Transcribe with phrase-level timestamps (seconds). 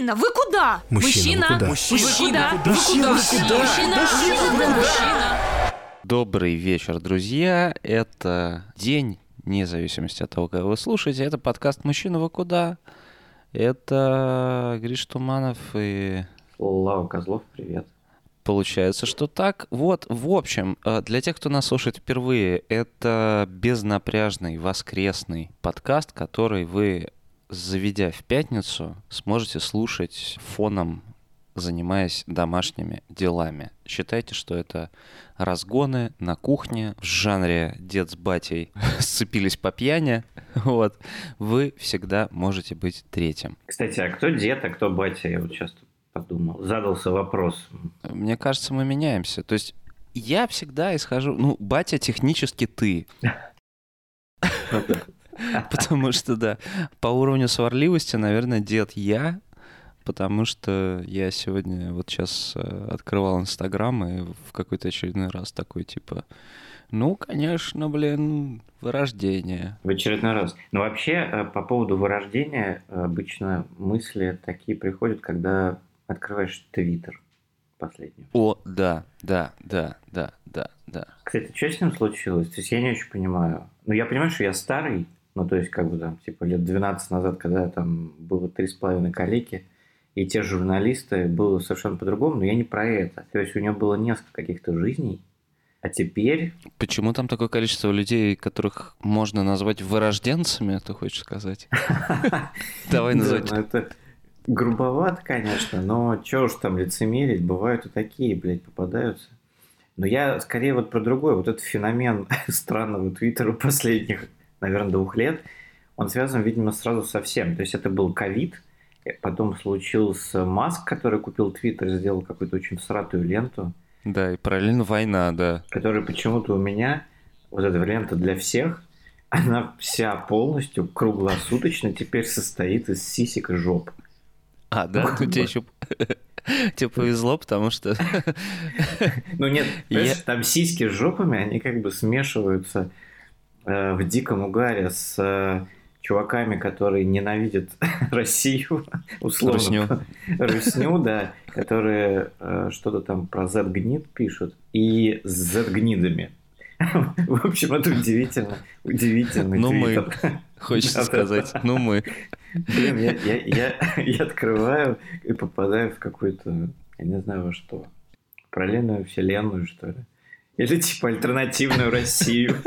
[0.00, 0.82] Мужчина, вы куда?
[0.88, 1.58] Мужчина?
[1.60, 2.72] Мужчина, вы куда?
[2.72, 3.58] Мужчина, вы куда?
[3.58, 5.38] Мужчина, Мужчина, вы мужчина.
[6.04, 7.74] Добрый вечер, друзья.
[7.82, 11.24] Это день, вне зависимости от того, кого вы слушаете.
[11.24, 12.78] Это подкаст «Мужчина, вы куда?».
[13.52, 16.24] Это Гриш Туманов и
[16.56, 17.86] Слава Козлов, привет.
[18.42, 19.66] Получается, что так.
[19.68, 26.64] Вот, в общем, э, для тех, кто нас слушает впервые, это безнапряжный воскресный подкаст, который
[26.64, 27.08] вы,
[27.50, 31.02] заведя в пятницу, сможете слушать фоном,
[31.54, 33.70] занимаясь домашними делами.
[33.84, 34.90] Считайте, что это
[35.36, 40.24] разгоны на кухне в жанре дед с батей сцепились по пьяни.
[40.54, 40.98] Вот.
[41.38, 43.56] Вы всегда можете быть третьим.
[43.66, 45.28] Кстати, а кто дед, а кто батя?
[45.28, 45.74] Я вот сейчас
[46.12, 46.62] подумал.
[46.62, 47.68] Задался вопрос.
[48.08, 49.42] Мне кажется, мы меняемся.
[49.42, 49.74] То есть
[50.14, 51.34] я всегда исхожу...
[51.34, 53.06] Ну, батя технически ты.
[55.70, 56.58] Потому что, да,
[57.00, 59.40] по уровню сварливости, наверное, дед я,
[60.04, 65.84] потому что я сегодня вот сейчас э, открывал Инстаграм и в какой-то очередной раз такой,
[65.84, 66.24] типа,
[66.90, 69.78] ну, конечно, блин, вырождение.
[69.84, 70.56] В очередной раз.
[70.72, 77.20] Но вообще, э, по поводу вырождения, э, обычно мысли такие приходят, когда открываешь Твиттер
[77.78, 78.26] последний.
[78.32, 81.06] О, да, да, да, да, да, да.
[81.22, 82.48] Кстати, что с ним случилось?
[82.50, 83.68] То есть я не очень понимаю.
[83.86, 85.06] Ну, я понимаю, что я старый,
[85.42, 88.74] ну, то есть, как бы там, типа, лет 12 назад, когда там было три с
[88.74, 89.64] половиной коллеги,
[90.14, 93.24] и те журналисты, было совершенно по-другому, но я не про это.
[93.32, 95.20] То есть у него было несколько каких-то жизней,
[95.82, 96.52] а теперь...
[96.78, 101.68] Почему там такое количество людей, которых можно назвать вырожденцами, ты хочешь сказать?
[102.90, 103.50] Давай Да, называть.
[103.50, 103.88] ну, это
[104.46, 109.28] грубовато, конечно, но чё уж там лицемерить, бывают и такие, блядь, попадаются.
[109.96, 114.28] Но я скорее вот про другой, вот этот феномен странного твиттера последних,
[114.60, 115.40] наверное, двух лет,
[115.96, 117.56] он связан, видимо, сразу со всем.
[117.56, 118.60] То есть это был ковид,
[119.04, 123.72] э, потом случился Маск, который купил твиттер, сделал какую-то очень всратую ленту,
[124.04, 125.64] Да, и параллельно война, да.
[125.68, 127.06] которая почему-то у меня,
[127.50, 128.82] вот эта лента для всех,
[129.30, 133.90] она вся полностью круглосуточно теперь состоит из сисек и жоп.
[134.70, 135.16] А, да?
[135.18, 135.64] Ну, тебе еще...
[136.74, 137.94] Тебе повезло, потому что...
[139.38, 139.66] Ну нет,
[140.24, 142.90] там сиськи с жопами, они как бы смешиваются
[143.70, 145.64] в диком угаре с э,
[146.00, 147.70] чуваками, которые ненавидят
[148.10, 148.86] Россию,
[149.20, 149.58] условно.
[149.58, 149.86] Русню.
[150.38, 156.30] Русню, да, которые э, что-то там про Z-гнид пишут, и с Z-гнидами.
[156.78, 160.10] В общем, это удивительно, удивительный Ну, мы.
[160.58, 161.52] Хочется сказать.
[161.62, 162.02] Ну, мы.
[162.54, 167.86] Блин, я, я, я, я открываю и попадаю в какую-то, я не знаю во что,
[168.50, 169.94] параллельную вселенную, что ли.
[170.60, 172.58] Или типа альтернативную Россию.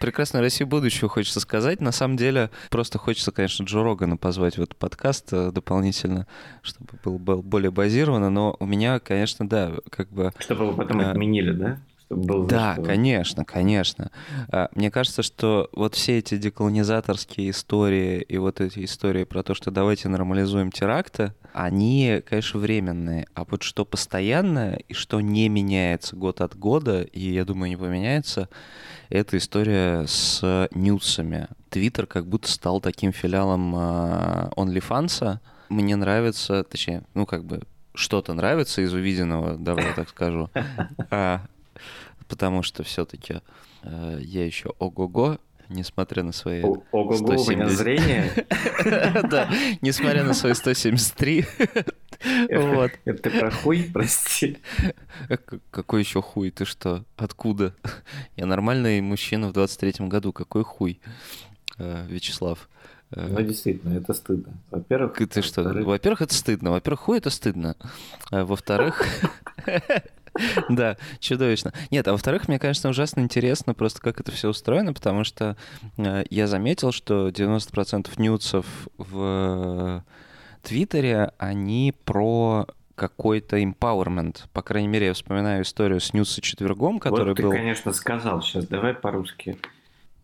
[0.00, 1.80] Прекрасную Россию будущего хочется сказать.
[1.80, 6.26] На самом деле, просто хочется, конечно, Джо Рогана позвать в этот подкаст э, дополнительно,
[6.62, 8.30] чтобы был, был более базированно.
[8.30, 10.32] Но у меня, конечно, да, как бы...
[10.40, 11.12] Чтобы его потом А.
[11.12, 11.78] отменили, да?
[12.08, 12.82] Был Да, что.
[12.84, 14.10] конечно, конечно.
[14.50, 19.54] А, Мне кажется, что вот все эти деколонизаторские истории и вот эти истории про то,
[19.54, 23.26] что давайте нормализуем теракты, они, конечно, временные.
[23.34, 27.76] А вот что постоянное и что не меняется год от года, и, я думаю, не
[27.76, 28.48] поменяется,
[29.08, 31.48] это история с нюцами.
[31.70, 35.38] Твиттер как будто стал таким филиалом а, OnlyFans.
[35.70, 37.62] Мне нравится, точнее, ну как бы
[37.94, 40.50] что-то нравится из увиденного, давай я так скажу.
[41.10, 41.40] А,
[42.28, 43.40] потому что все-таки
[43.84, 45.38] я еще ого-го,
[45.68, 46.62] несмотря на свои...
[46.62, 47.70] О- Ого-го, у меня 170.
[47.78, 48.32] зрение.
[49.30, 49.50] Да,
[49.80, 51.44] несмотря на свои 173.
[52.50, 52.92] Вот.
[53.04, 54.58] Это про хуй, прости.
[55.28, 55.36] Э,
[55.70, 56.50] Какой еще хуй?
[56.50, 57.04] Ты что?
[57.16, 57.74] Откуда?
[58.36, 60.32] Я нормальный мужчина в 23-м году.
[60.32, 61.00] Какой хуй?
[61.78, 62.68] Э, Вячеслав.
[63.10, 64.54] Э, Ну, действительно, это стыдно.
[64.70, 65.62] Во-первых, Ты что?
[65.62, 66.70] Во-первых, это стыдно.
[66.70, 67.76] Во-первых, хуй это стыдно.
[68.30, 69.04] А Во-вторых,
[70.68, 71.72] да, чудовищно.
[71.90, 75.56] Нет, а во-вторых, мне, конечно, ужасно интересно просто, как это все устроено, потому что
[75.96, 78.66] э, я заметил, что 90% нюцев
[78.98, 80.04] в
[80.62, 82.66] Твиттере, они про
[82.96, 84.44] какой-то empowerment.
[84.52, 87.50] По крайней мере, я вспоминаю историю с Ньюса четвергом, который вот ты, был...
[87.50, 88.66] конечно, сказал сейчас.
[88.66, 89.58] Давай по-русски.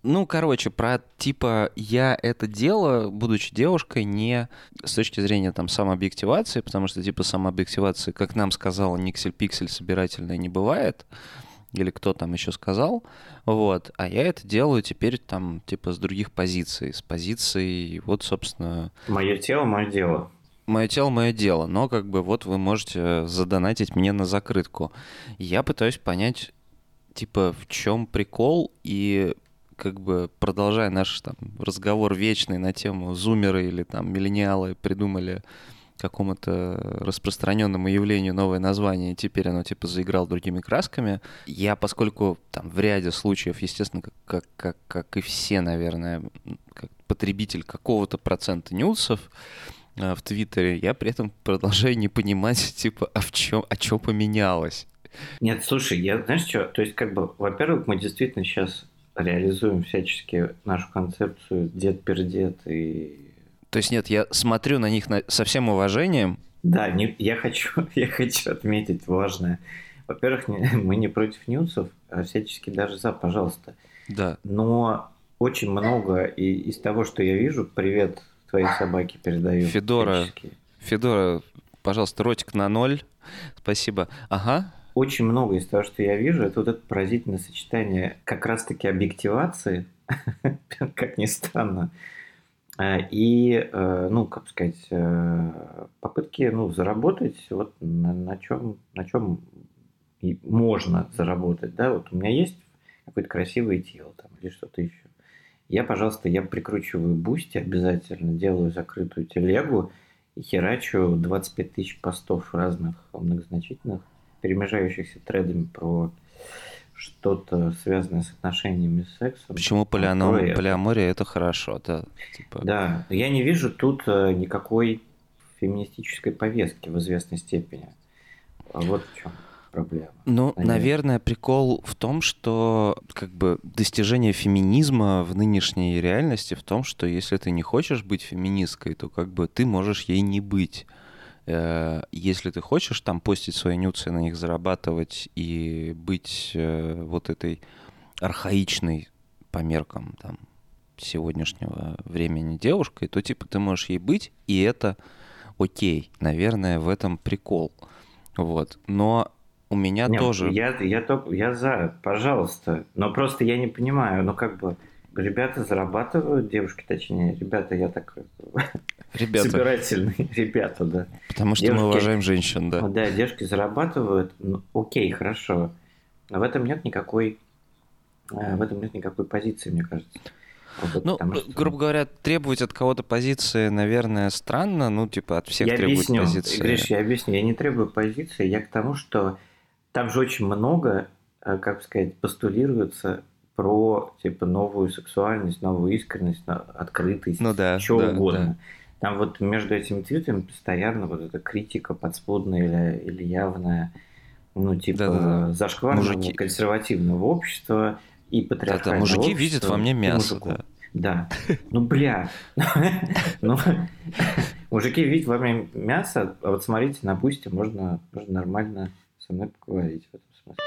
[0.02, 4.48] Ну, короче, про типа я это дело, будучи девушкой, не
[4.84, 10.48] с точки зрения там самообъективации, потому что типа самообъективации, как нам сказал Никсель-Пиксель, собирательной не
[10.48, 11.06] бывает,
[11.72, 13.04] или кто там еще сказал,
[13.46, 18.90] вот, а я это делаю теперь там типа с других позиций, с позиции, вот, собственно,
[19.06, 20.32] Мое тело, мое дело.
[20.66, 24.90] мое тело, мое дело, но как бы вот вы можете задонатить мне на закрытку.
[25.38, 26.52] Я пытаюсь понять,
[27.14, 29.34] типа, в чем прикол и
[29.82, 35.42] как бы продолжая наш там разговор вечный на тему зумеры или там миллениалы придумали
[35.98, 41.20] какому-то распространенному явлению новое название, и теперь оно типа заиграло другими красками.
[41.46, 46.22] Я, поскольку там в ряде случаев, естественно, как, как, как, как и все, наверное,
[46.74, 49.32] как потребитель какого-то процента нюсов,
[49.96, 53.98] э, в Твиттере, я при этом продолжаю не понимать, типа, а в чем, а что
[53.98, 54.86] поменялось?
[55.40, 60.50] Нет, слушай, я, знаешь что, то есть, как бы, во-первых, мы действительно сейчас реализуем всячески
[60.64, 63.28] нашу концепцию дед-пердед и
[63.72, 66.38] то есть нет, я смотрю на них на, со всем уважением.
[66.62, 69.60] Да, не, я, хочу, я хочу отметить важное.
[70.06, 73.74] Во-первых, не, мы не против нюцев, а всячески даже за, пожалуйста.
[74.08, 74.36] Да.
[74.44, 79.66] Но очень много и из того, что я вижу, привет твоей собаке передаю.
[79.66, 80.26] Федора,
[80.78, 81.40] Федора,
[81.82, 83.02] пожалуйста, ротик на ноль.
[83.56, 84.08] Спасибо.
[84.28, 84.74] Ага.
[84.94, 89.86] Очень много из того, что я вижу, это вот это поразительное сочетание как раз-таки объективации,
[90.68, 91.90] как ни странно,
[92.78, 99.04] Э, и, э, ну, как сказать, э, попытки, ну, заработать вот на, на чем, на
[99.04, 99.40] чем
[100.42, 102.56] можно заработать, да, вот у меня есть
[103.04, 105.02] какое-то красивое тело там или что-то еще.
[105.68, 109.92] Я, пожалуйста, я прикручиваю Boosty обязательно, делаю закрытую телегу
[110.36, 114.02] и херачу 25 тысяч постов разных многозначительных,
[114.42, 116.10] перемежающихся тредами про
[116.94, 119.56] что-то связанное с отношениями с сексом.
[119.56, 120.36] Почему полианом...
[120.54, 122.04] полиамория это хорошо, да?
[122.36, 122.60] Типа...
[122.62, 125.02] Да, я не вижу тут э, никакой
[125.58, 127.88] феминистической повестки в известной степени.
[128.72, 129.32] А вот в чем
[129.72, 130.10] проблема.
[130.26, 130.66] Ну, наверное.
[130.66, 137.06] наверное, прикол в том, что как бы достижение феминизма в нынешней реальности в том, что
[137.06, 140.86] если ты не хочешь быть феминисткой, то как бы ты можешь ей не быть.
[141.46, 147.30] Э, если ты хочешь там постить свои нюцы, на них зарабатывать и быть э, вот
[147.30, 147.60] этой
[148.20, 149.08] архаичной
[149.50, 150.38] по меркам там,
[150.96, 154.96] сегодняшнего времени девушкой, то типа ты можешь ей быть, и это
[155.58, 156.10] окей.
[156.20, 157.72] Наверное, в этом прикол.
[158.36, 158.78] Вот.
[158.86, 159.32] Но
[159.68, 160.50] у меня Нет, тоже...
[160.52, 162.84] Я, я, только, я за, пожалуйста.
[162.94, 164.76] Но просто я не понимаю, ну как бы
[165.16, 168.16] ребята зарабатывают, девушки точнее, ребята, я так
[169.14, 169.50] Ребята.
[169.50, 171.06] Собирательные ребята, да.
[171.28, 172.80] Потому что девушки, мы уважаем женщин, да.
[172.88, 175.70] Да, девушки зарабатывают, ну, окей, хорошо.
[176.30, 177.38] Но в этом нет никакой,
[178.32, 180.18] э, в этом нет никакой позиции, мне кажется.
[180.80, 181.52] Вот, ну, что...
[181.52, 184.88] грубо говоря, требовать от кого-то позиции, наверное, странно.
[184.88, 186.62] Ну, типа, от всех я требовать объясню, позиции.
[186.62, 187.34] Гриш, я объясню.
[187.34, 189.38] Я не требую позиции, я к тому, что
[189.92, 191.08] там же очень много,
[191.44, 193.22] э, как сказать, постулируется
[193.56, 198.46] про, типа, новую сексуальность, новую искренность, открытость, ну, да, что да, угодно.
[198.46, 198.56] Да.
[199.08, 203.92] Там вот между этими твитами постоянно вот эта критика подспудная или, или явная,
[204.54, 205.52] ну, типа, Да-да-да.
[205.52, 206.32] зашкварного мужики.
[206.32, 207.98] консервативного общества
[208.30, 209.38] и патриархального Да-да, мужики общества.
[209.42, 210.60] видят во мне мясо, да.
[210.94, 211.28] Да.
[211.70, 212.30] Ну, бля.
[213.40, 213.56] ну,
[214.70, 219.50] мужики видят во мне мясо, а вот смотрите, на бусте можно, можно нормально со мной
[219.64, 220.62] поговорить в этом смысле.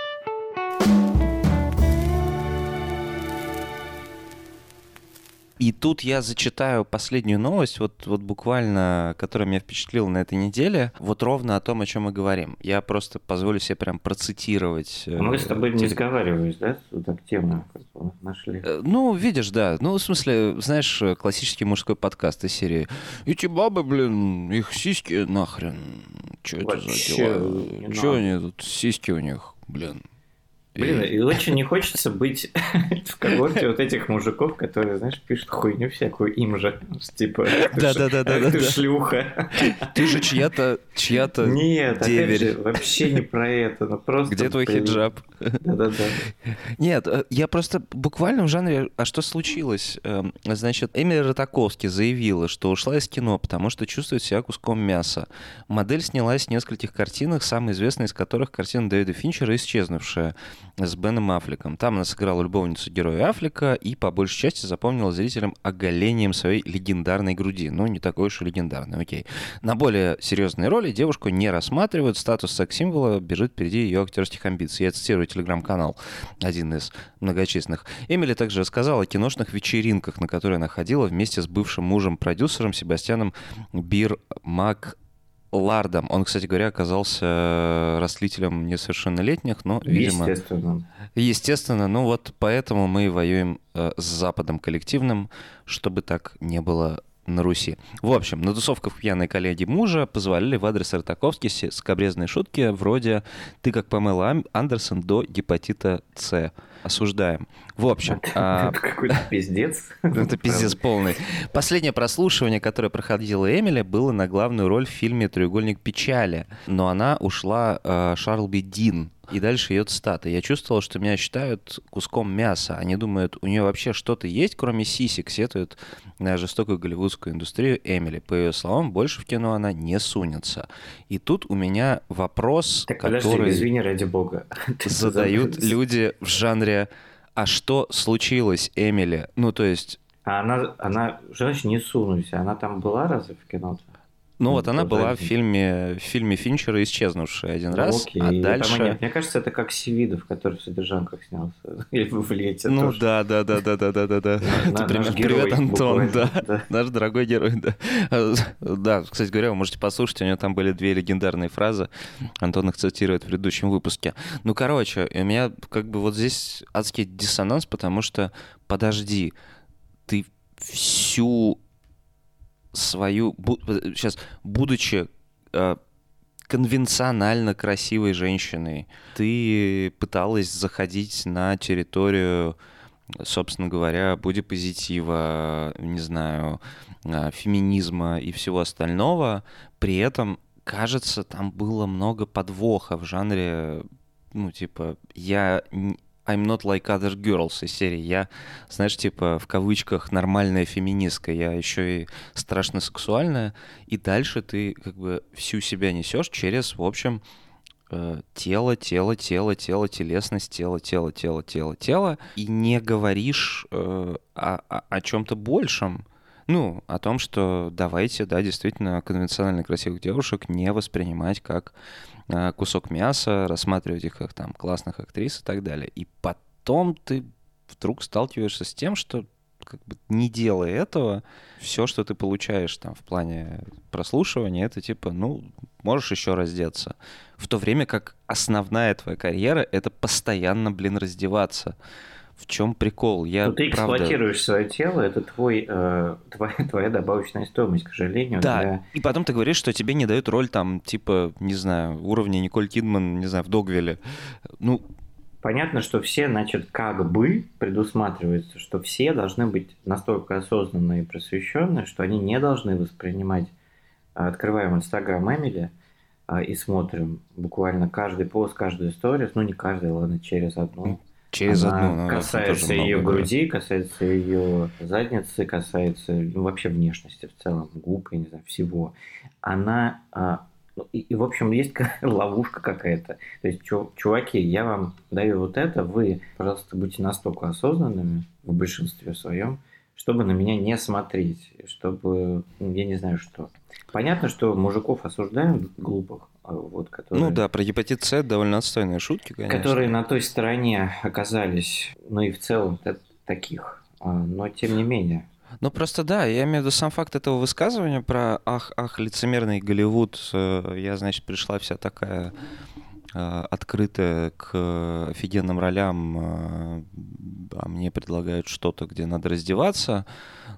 [5.60, 10.92] И тут я зачитаю последнюю новость, вот, вот буквально, которая меня впечатлила на этой неделе,
[11.00, 12.58] вот ровно о том, о чем мы говорим.
[12.62, 15.06] Я просто позволю себе прям процитировать.
[15.08, 16.78] А мы с тобой не сговаривались, да?
[17.06, 17.66] Так тему
[18.22, 18.62] нашли.
[18.64, 19.78] Э, ну, видишь, да.
[19.80, 22.88] Ну, в смысле, знаешь, классический мужской подкаст из серии
[23.26, 25.78] «Эти бабы, блин, их сиськи нахрен.
[26.44, 27.94] Что это за дела?
[27.94, 30.02] Что они тут, сиськи у них, блин,
[30.76, 32.52] Блин, и очень не хочется быть
[33.06, 36.80] в когорте вот этих мужиков, которые, знаешь, пишут хуйню всякую им же.
[37.16, 38.52] Типа, да-да-да-да.
[38.52, 39.50] Ты шлюха.
[39.94, 43.86] Ты же чья-то чья-то Нет, же, вообще не про это.
[43.86, 45.20] Ну просто, Где твой хиджаб?
[45.40, 46.04] Да-да-да.
[46.78, 52.48] Нет, э, я просто буквально в жанре «А что случилось?» эм, Значит, Эмили Ротаковский заявила,
[52.48, 55.28] что ушла из кино, потому что чувствует себя куском мяса.
[55.68, 60.36] Модель снялась в нескольких картинах, самая известная из которых картина Дэвида Финчера «Исчезнувшая»
[60.78, 61.78] с Беном Аффлеком.
[61.78, 67.34] Там она сыграла любовницу героя Аффлека и по большей части запомнила зрителям оголением своей легендарной
[67.34, 67.70] груди.
[67.70, 69.26] Ну, не такой уж и легендарной, окей.
[69.62, 74.86] На более серьезные роли девушку не рассматривают, статус секс-символа бежит впереди ее актерских амбиций.
[74.86, 75.98] Я цитирую телеграм-канал,
[76.42, 77.86] один из многочисленных.
[78.08, 83.34] Эмили также рассказала о киношных вечеринках, на которые она ходила вместе с бывшим мужем-продюсером Себастьяном
[83.72, 84.98] Бир Мак
[85.60, 86.08] Лардом.
[86.10, 90.30] Он, кстати говоря, оказался растлителем несовершеннолетних, но, видимо...
[90.30, 90.88] Естественно.
[91.16, 95.30] Естественно, ну вот поэтому мы воюем э, с Западом коллективным,
[95.66, 97.78] чтобы так не было на Руси.
[98.02, 103.24] В общем, на тусовках пьяной коллеги мужа позволяли в адрес Артаковски скобрезные шутки вроде
[103.62, 106.52] «ты как Памела Андерсон до гепатита С».
[106.86, 107.48] осуждаем.
[107.76, 108.22] В общем...
[108.36, 109.86] Это какой-то пиздец.
[110.04, 111.16] Это пиздец полный.
[111.52, 117.18] Последнее прослушивание, которое проходила Эмили, было на главную роль в фильме «Треугольник печали», но она
[117.20, 120.30] ушла э, Шарлби Дин, и дальше ее цитата.
[120.30, 122.76] Я чувствовал, что меня считают куском мяса.
[122.78, 125.78] Они думают, у нее вообще что-то есть, кроме сисек, сетуют
[126.20, 128.20] на жестокую голливудскую индустрию Эмили.
[128.20, 130.68] По ее словам, больше в кино она не сунется.
[131.10, 133.22] И тут у меня вопрос, так, который...
[133.22, 134.48] Подожди, извини, ради бога.
[134.86, 136.90] Задают люди в жанре
[137.34, 140.00] «А что случилось, Эмили?» Ну, то есть...
[140.24, 142.34] А она, она, значит, не сунусь.
[142.34, 143.95] Она там была разве в кино-то?
[144.38, 148.22] Ну вот она была в фильме, в фильме Финчера «Исчезнувшая» один ну, раз, окей.
[148.22, 148.78] а дальше...
[148.78, 151.56] Там, мне кажется, это как Севидов, который в «Содержанках» снялся.
[151.92, 154.40] Или в «Лете» Ну да, да, да, да, да, да, да, да.
[154.88, 156.64] Привет, Антон, да.
[156.68, 158.36] Наш дорогой герой, да.
[158.60, 161.88] Да, кстати говоря, вы можете послушать, у него там были две легендарные фразы.
[162.40, 164.16] Антон их цитирует в предыдущем выпуске.
[164.44, 168.34] Ну, короче, у меня как бы вот здесь адский диссонанс, потому что,
[168.68, 169.32] подожди,
[170.06, 170.26] ты
[170.58, 171.60] всю
[172.76, 173.36] свою...
[173.96, 175.08] Сейчас, будучи
[175.54, 175.76] э,
[176.48, 182.58] конвенционально красивой женщиной, ты пыталась заходить на территорию,
[183.24, 186.62] собственно говоря, бодипозитива, не знаю,
[187.04, 189.44] э, феминизма и всего остального.
[189.80, 193.84] При этом, кажется, там было много подвоха в жанре
[194.36, 195.64] ну, типа, я
[196.28, 198.00] I'm not like other girls из серии.
[198.00, 198.30] Я,
[198.70, 203.54] знаешь, типа в кавычках нормальная феминистка, я еще и страшно сексуальная.
[203.86, 207.22] И дальше ты как бы всю себя несешь через, в общем,
[207.92, 214.16] э, тело, тело, тело, тело, телесность, тело, тело, тело, тело, тело, и не говоришь э,
[214.34, 216.06] о, о, о чем-то большем.
[216.48, 221.74] Ну, о том, что давайте, да, действительно, конвенционально красивых девушек не воспринимать как
[222.28, 225.92] Э, кусок мяса, рассматривать их как там классных актрис и так далее.
[225.94, 227.24] И потом ты
[227.70, 229.26] вдруг сталкиваешься с тем, что
[229.64, 231.24] как бы не делая этого,
[231.60, 235.44] все, что ты получаешь там в плане прослушивания, это типа, ну,
[235.84, 236.96] можешь еще раздеться.
[237.38, 241.78] В то время как основная твоя карьера— это постоянно, блин, раздеваться.
[242.36, 243.26] В чем прикол?
[243.26, 243.96] Я, ну, ты правда...
[243.96, 248.42] эксплуатируешь свое тело, это твой, э, твоя, твоя добавочная стоимость, к сожалению.
[248.42, 248.84] Да, для...
[248.94, 252.68] и потом ты говоришь, что тебе не дают роль там, типа, не знаю, уровня Николь
[252.68, 254.00] Кидман, не знаю, в Догвилле.
[254.60, 254.82] Ну,
[255.46, 261.86] Понятно, что все, значит, как бы предусматривается, что все должны быть настолько осознанные и просвещенные,
[261.86, 263.48] что они не должны воспринимать,
[264.16, 265.70] открываем Инстаграм Эмили
[266.26, 271.00] а, и смотрим буквально каждый пост, каждую историю, ну не каждый, ладно, через одну
[271.36, 272.08] Через Она одну.
[272.08, 273.60] Касается ее много, груди, да.
[273.60, 278.94] касается ее задницы, касается ну, вообще внешности в целом, губ, я не знаю, всего.
[279.42, 283.18] Она а, ну, и, и, в общем, есть ловушка какая-то.
[283.42, 289.14] То есть, чуваки, я вам даю вот это, вы, пожалуйста, будьте настолько осознанными в большинстве
[289.14, 289.60] своем,
[289.96, 293.50] чтобы на меня не смотреть, чтобы, я не знаю что.
[293.92, 297.26] Понятно, что мужиков осуждаем глупых, а вот, которые...
[297.26, 299.58] Ну да, про гепатит С довольно отстойные шутки, конечно.
[299.58, 302.80] Которые на той стороне оказались, ну и в целом
[303.26, 305.28] таких, а, но тем не менее.
[305.62, 309.60] Ну просто да, я имею в виду сам факт этого высказывания про ах, ах, лицемерный
[309.60, 310.20] Голливуд.
[310.34, 312.34] Э, я, значит, пришла вся такая
[313.16, 316.84] открытая к офигенным ролям, э,
[317.58, 320.06] а мне предлагают что-то, где надо раздеваться.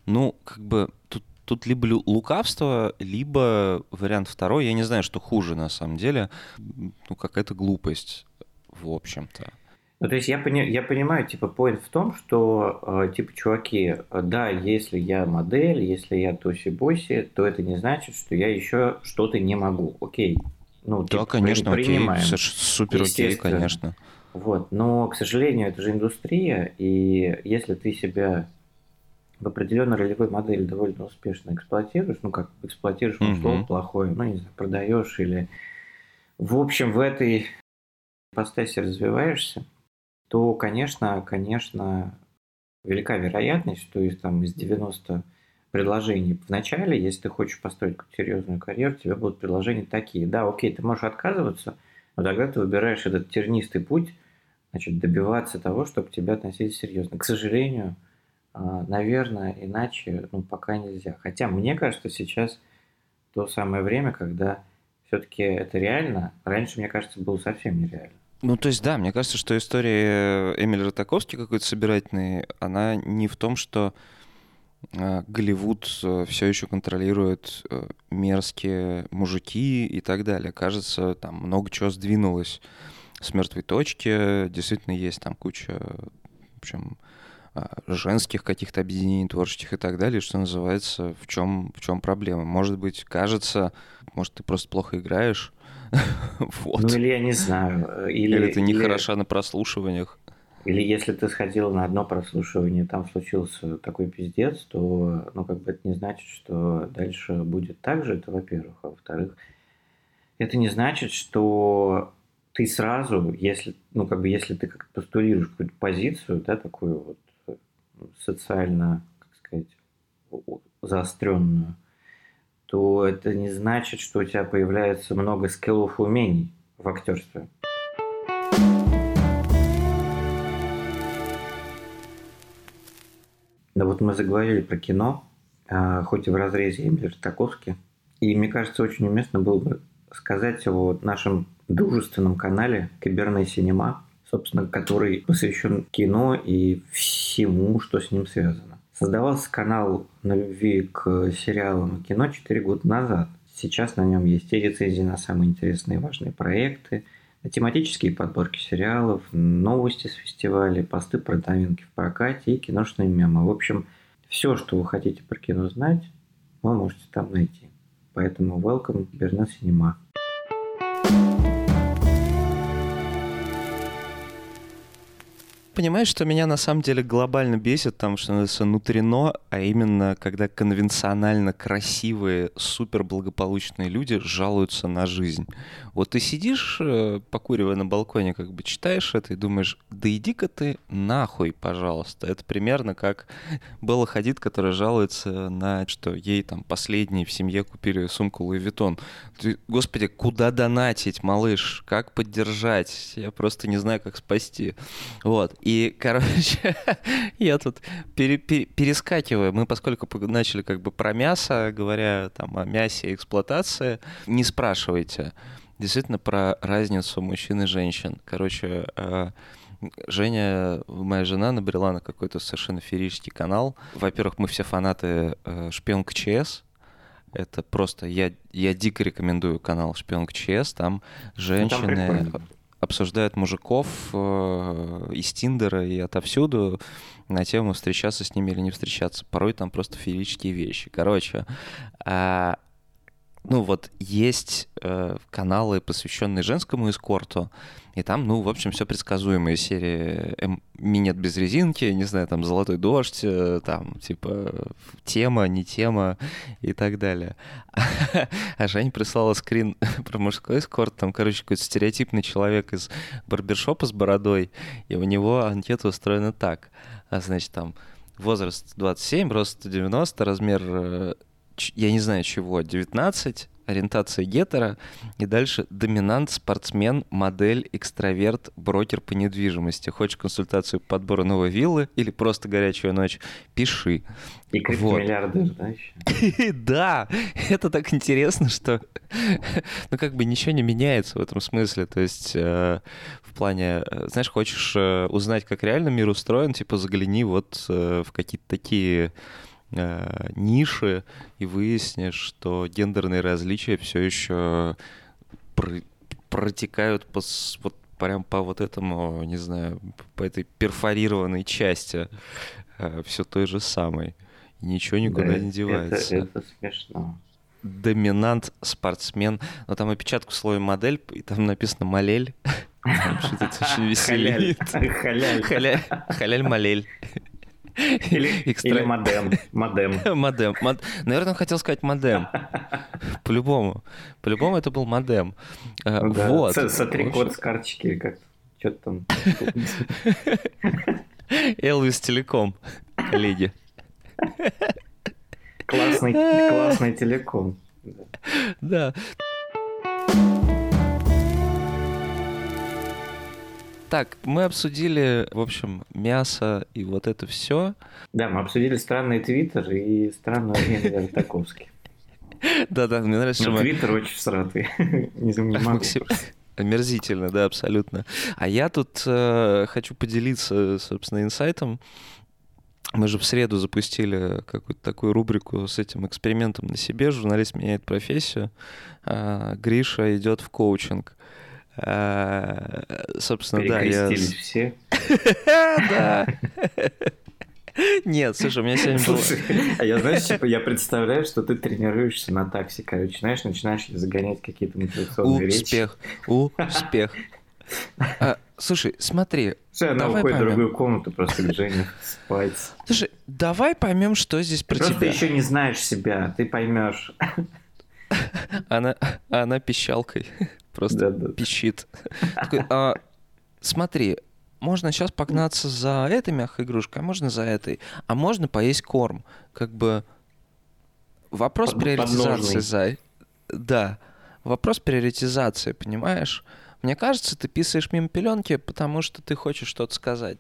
[0.06, 4.66] Ну, как бы тут Тут либо лукавство, либо вариант второй.
[4.66, 6.30] Я не знаю, что хуже на самом деле.
[6.58, 8.26] Ну, какая-то глупость,
[8.70, 9.54] в общем-то.
[10.02, 13.96] Ну, то есть я, пони, я понимаю, типа, point в том, что, э, типа, чуваки,
[14.12, 19.40] да, если я модель, если я тоси-боси, то это не значит, что я еще что-то
[19.40, 19.96] не могу.
[20.02, 20.38] Окей.
[20.88, 22.24] Ну, да, типа, конечно, принимаем.
[22.24, 22.38] окей.
[22.38, 23.96] Супер окей, конечно.
[24.34, 24.72] Вот.
[24.72, 28.48] Но, к сожалению, это же индустрия, и если ты себя
[29.40, 34.38] в определенной ролевой модели довольно успешно эксплуатируешь, ну как эксплуатируешь ну, слово плохое, ну не
[34.38, 35.48] знаю, продаешь или
[36.38, 37.48] в общем в этой
[38.32, 39.66] ипостаси развиваешься,
[40.30, 42.18] то, конечно, конечно,
[42.84, 45.24] велика вероятность, что из, там, из 90
[45.72, 50.26] предложений в начале, если ты хочешь построить какую-то серьезную карьеру, у тебя будут предложения такие.
[50.26, 51.78] Да, окей, ты можешь отказываться,
[52.16, 54.14] но тогда ты выбираешь этот тернистый путь,
[54.72, 57.18] значит, добиваться того, чтобы тебя относились серьезно.
[57.18, 57.96] К сожалению,
[58.54, 61.18] а, наверное, иначе ну, пока нельзя.
[61.22, 62.60] Хотя мне кажется, сейчас
[63.34, 64.64] то самое время, когда
[65.08, 66.34] все-таки это реально.
[66.44, 68.14] Раньше, мне кажется, было совсем нереально.
[68.42, 73.36] Ну, то есть, да, мне кажется, что история Эмили Ротаковски какой-то собирательной, она не в
[73.36, 74.27] том, что э,
[74.94, 80.52] Голливуд э, все еще контролирует э, мерзкие мужики и так далее.
[80.52, 82.62] Кажется, там много чего сдвинулось
[83.20, 84.48] с мертвой точки.
[84.50, 86.98] Действительно есть там куча, в общем,
[87.88, 92.46] женских каких-то объединений творческих и так далее, что называется, в чем, в чем проблема.
[92.46, 93.74] Может быть, кажется,
[94.14, 95.54] может, ты просто плохо играешь,
[96.40, 96.82] вот.
[96.82, 98.10] Ну или я не знаю.
[98.10, 98.82] Или, или ты не или...
[98.82, 100.20] хороша на прослушиваниях.
[100.68, 105.72] Или если ты сходил на одно прослушивание, там случился такой пиздец, то, ну, как бы
[105.72, 108.76] это не значит, что дальше будет так же, это во-первых.
[108.82, 109.38] А во-вторых,
[110.40, 112.14] это не значит, что
[112.52, 117.16] ты сразу, если, ну, как бы, если ты как постулируешь какую-то позицию, да, такую
[117.48, 117.60] вот
[118.20, 119.68] социально, как сказать,
[120.82, 121.76] заостренную,
[122.66, 127.48] то это не значит, что у тебя появляется много скиллов и умений в актерстве.
[133.78, 135.24] Да вот мы заговорили про кино,
[135.70, 137.76] а, хоть и в разрезе Эмили Таковски.
[138.20, 139.82] И мне кажется, очень уместно было бы
[140.12, 148.10] сказать о нашем дружественном канале Киберная Синема, собственно, который посвящен кино и всему, что с
[148.10, 148.80] ним связано.
[148.94, 153.30] Создавался канал на любви к сериалам и кино 4 года назад.
[153.54, 157.04] Сейчас на нем есть и рецензии на самые интересные и важные проекты–
[157.50, 163.46] тематические подборки сериалов, новости с фестиваля, посты про новинки в прокате и киношные мемы.
[163.46, 163.86] В общем,
[164.28, 166.04] все, что вы хотите про кино знать,
[166.62, 167.70] вы можете там найти.
[168.14, 169.98] Поэтому welcome, Бернес Синема.
[175.78, 180.48] Понимаешь, что меня на самом деле глобально бесит, там, что называется, нутрино, а именно, когда
[180.48, 185.46] конвенционально красивые, супер благополучные люди жалуются на жизнь.
[185.94, 190.48] Вот ты сидишь, э, покуривая на балконе, как бы читаешь это и думаешь, да иди-ка
[190.48, 192.26] ты нахуй, пожалуйста.
[192.26, 193.28] Это примерно как
[193.80, 198.98] Белла Хадид, которая жалуется на, что ей там последние в семье купили сумку Луи Виттон.
[199.40, 201.84] Ты, господи, куда донатить, малыш?
[201.86, 203.14] Как поддержать?
[203.16, 204.74] Я просто не знаю, как спасти.
[205.24, 205.56] Вот.
[205.68, 206.78] И, короче,
[207.40, 207.82] я тут
[208.16, 209.52] пере, пере, перескакиваю.
[209.52, 215.34] Мы, поскольку начали как бы про мясо, говоря там о мясе и эксплуатации, не спрашивайте.
[215.78, 218.22] Действительно про разницу мужчин и женщин.
[218.24, 219.32] Короче, э,
[220.08, 223.76] Женя, моя жена, набрела на какой-то совершенно феерический канал.
[223.94, 226.64] Во-первых, мы все фанаты э, Шпионка ЧС.
[227.34, 228.06] Это просто...
[228.06, 230.74] Я, я дико рекомендую канал Шпионка ЧС.
[230.74, 231.02] Там
[231.36, 232.32] женщины...
[232.32, 232.48] Там
[232.80, 236.80] обсуждают мужиков э, из Тиндера и отовсюду
[237.28, 239.26] на тему встречаться с ними или не встречаться.
[239.26, 240.90] Порой там просто феерические вещи.
[240.90, 241.46] Короче,
[242.06, 242.56] э,
[243.50, 247.50] ну вот есть э, каналы, посвященные женскому эскорту,
[247.98, 252.44] и там, ну, в общем, все предсказуемые серии эм, «Минет без резинки», не знаю, там
[252.44, 254.68] «Золотой дождь», э, там, типа,
[255.04, 256.20] тема, не тема
[256.62, 257.36] и так далее.
[258.58, 262.92] А Женя прислала скрин про мужской эскорт, там, короче, какой-то стереотипный человек из
[263.26, 264.52] барбершопа с бородой,
[264.90, 266.70] и у него анкета устроена так.
[267.10, 267.74] А, значит, там,
[268.20, 271.14] возраст 27, рост 190, размер э,
[271.76, 274.78] я не знаю чего, 19, ориентация гетера,
[275.20, 279.90] и дальше доминант, спортсмен, модель, экстраверт, брокер по недвижимости.
[279.90, 283.20] Хочешь консультацию по подбору новой виллы или просто горячую ночь?
[283.54, 284.04] Пиши.
[284.52, 285.58] И криптомиллиардер, вот.
[285.58, 286.54] да, еще?
[286.54, 287.08] Да,
[287.50, 288.82] это так интересно, что
[289.92, 291.86] ну как бы ничего не меняется в этом смысле.
[291.86, 292.80] То есть э,
[293.22, 298.08] в плане, э, знаешь, хочешь э, узнать, как реально мир устроен, типа загляни вот в
[298.14, 299.12] какие-то такие
[299.72, 301.04] э, ниши
[301.40, 304.76] и выяснишь, что гендерные различия все еще
[305.56, 305.84] пр
[306.30, 307.22] протекают по,
[307.64, 309.80] вот прям по вот этому, не знаю,
[310.16, 312.10] по этой перфорированной части
[312.78, 314.16] э, все той же самой.
[314.62, 316.16] Ничего никуда да, не девается.
[316.16, 317.18] Это, это смешно.
[317.64, 319.40] Доминант, спортсмен.
[319.68, 322.34] Но там опечатку слоя модель, и там написано «Малель».
[322.86, 324.58] Что-то очень веселит.
[324.70, 325.84] Халяль.
[326.10, 326.80] Халяль-малель.
[326.80, 327.37] Или, Экстра...
[327.78, 329.32] или модем.
[329.52, 330.02] Модем.
[330.16, 330.56] модем.
[330.62, 330.82] Мод...
[331.06, 332.28] Наверное, он хотел сказать модем.
[333.24, 333.84] По-любому.
[334.22, 335.36] По-любому это был модем.
[335.86, 336.30] Э, ну, да.
[336.30, 336.56] Вот.
[336.56, 338.18] Смотри код с карточки как
[338.60, 339.06] что-то там.
[341.58, 342.56] Элвис Телеком,
[342.96, 343.52] коллеги.
[345.66, 347.60] Классный, классный телеком.
[348.62, 348.94] Да.
[353.90, 357.74] Так, мы обсудили, в общем, мясо и вот это все.
[358.12, 361.70] Да, мы обсудили странный твиттер и странную Эмили Таковский.
[362.70, 364.68] Да-да, мне нравится, что Твиттер очень всратый.
[365.16, 365.84] Не могу.
[366.56, 368.06] Омерзительно, да, абсолютно.
[368.36, 371.80] А я тут э, хочу поделиться, собственно, инсайтом.
[372.94, 377.12] Мы же в среду запустили какую-то такую рубрику с этим экспериментом на себе.
[377.12, 378.50] Журналист меняет профессию.
[379.06, 381.16] А Гриша идет в коучинг.
[383.20, 384.10] Собственно, да, я...
[384.10, 384.74] Все.
[385.90, 386.26] Да.
[388.06, 389.20] Нет, слушай, у меня сегодня было...
[389.78, 394.42] А я, знаешь, типа, я представляю, что ты тренируешься на такси, короче, знаешь, начинаешь загонять
[394.42, 395.50] какие-то мотивационные.
[395.50, 397.14] Успех, успех.
[398.20, 400.56] А, Слушай, смотри, Слушай, она давай уходит в поймем.
[400.56, 402.72] другую комнату просто к Жене спать.
[402.88, 405.12] Слушай, давай поймем, что здесь про Ты просто тебя.
[405.12, 407.14] еще не знаешь себя, ты поймешь.
[408.70, 408.96] Она,
[409.30, 410.26] она пищалкой
[410.78, 411.88] просто пищит.
[412.70, 412.94] «А,
[413.60, 414.18] смотри,
[414.60, 419.26] можно сейчас погнаться за этой мягкой игрушкой, а можно за этой, а можно поесть корм.
[419.54, 420.04] Как бы
[421.32, 422.60] вопрос Под- приоритизации.
[422.60, 423.00] Зай.
[423.50, 423.98] Да,
[424.44, 426.44] вопрос приоритизации, понимаешь?
[426.84, 430.40] Мне кажется, ты писаешь мимо пеленки, потому что ты хочешь что-то сказать.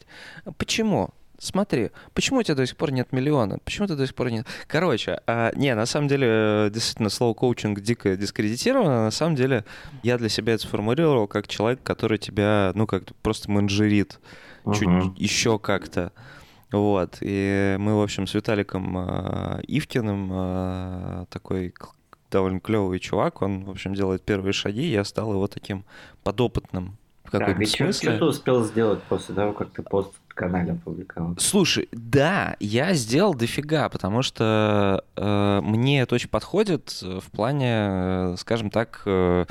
[0.57, 1.09] Почему?
[1.39, 3.59] Смотри, почему у тебя до сих пор нет миллиона?
[3.63, 4.45] Почему ты до сих пор нет?
[4.67, 9.03] Короче, а, не, на самом деле, э, действительно, слово коучинг дико дискредитировано.
[9.05, 9.63] На самом деле,
[10.03, 14.19] я для себя это сформулировал как человек, который тебя, ну, как просто менеджерит
[14.73, 15.13] чуть Мгм.
[15.15, 16.11] еще как-то.
[16.71, 17.17] Вот.
[17.21, 21.73] И мы, в общем, с Виталиком э, Ивкиным, э, такой
[22.31, 25.85] довольно клевый чувак, он, в общем, делает первые шаги, я стал его таким
[26.23, 28.17] подопытным в Так, каком-то и что, смысле.
[28.17, 31.35] ты успел сделать после того, как ты пост канале опубликовал?
[31.39, 38.35] Слушай, да, я сделал дофига, потому что э, мне это очень подходит в плане, э,
[38.37, 39.45] скажем так, э,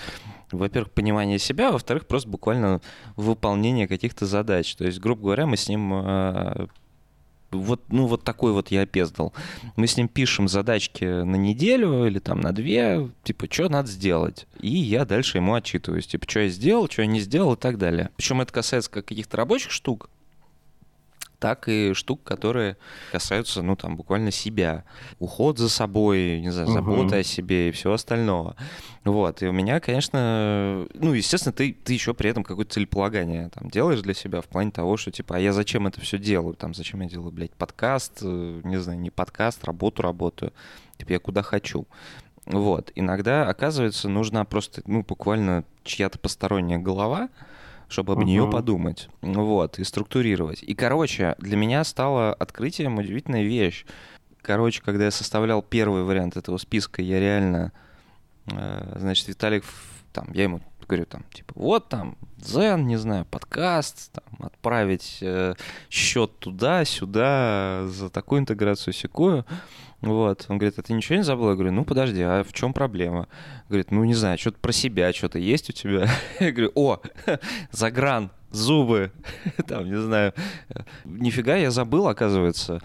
[0.53, 2.81] во-первых, понимания себя, во-вторых, просто буквально
[3.17, 4.75] выполнение каких-то задач.
[4.77, 6.67] То есть, грубо говоря, мы с ним э,
[7.51, 9.33] вот, ну, вот такой вот я опездал.
[9.77, 14.47] Мы с ним пишем задачки на неделю или там на две, типа, что надо сделать.
[14.61, 17.79] И я дальше ему отчитываюсь, типа, что я сделал, что я не сделал и так
[17.79, 18.11] далее.
[18.17, 20.09] Причем это касается как каких-то рабочих штук,
[21.39, 22.77] так и штук, которые
[23.13, 24.85] касаются, ну, там, буквально себя.
[25.19, 28.57] Уход за собой, не знаю, забота о себе и всего остального.
[29.05, 33.71] Вот, и у меня, конечно, ну, естественно, ты, ты еще при этом какое-то целеполагание там
[33.71, 36.55] делаешь для себя в плане того, что, типа, а я зачем это все делаю?
[36.55, 40.53] Там, зачем я делаю, блядь, подкаст, э, не знаю, не подкаст, работу работаю.
[40.99, 41.87] Типа, я куда хочу.
[42.47, 47.29] Вот, иногда, оказывается, нужна просто, ну, буквально чья-то посторонняя голова,
[47.89, 48.51] чтобы об нее Мгм.
[48.53, 50.63] подумать, вот, и структурировать.
[50.63, 53.85] И, короче, для меня стало открытием удивительная вещь.
[54.43, 57.73] Короче, когда я составлял первый вариант этого списка, я реально,
[58.53, 59.65] э, значит, Виталик,
[60.13, 65.55] там, я ему говорю, там, типа, вот там, Дзен, не знаю, подкаст, там, отправить э,
[65.91, 69.45] счет туда-сюда за такую интеграцию, секую.
[70.07, 71.49] Вот, он говорит, а ты ничего не забыл?
[71.49, 73.27] Я говорю, ну подожди, а в чем проблема?
[73.69, 76.09] Говорит, ну не знаю, что-то про себя, что-то есть у тебя?
[76.41, 77.01] Я говорю, о,
[77.73, 79.11] загран, зубы,
[79.67, 80.33] там, не знаю.
[81.05, 82.81] Нифига, я забыл, оказывается.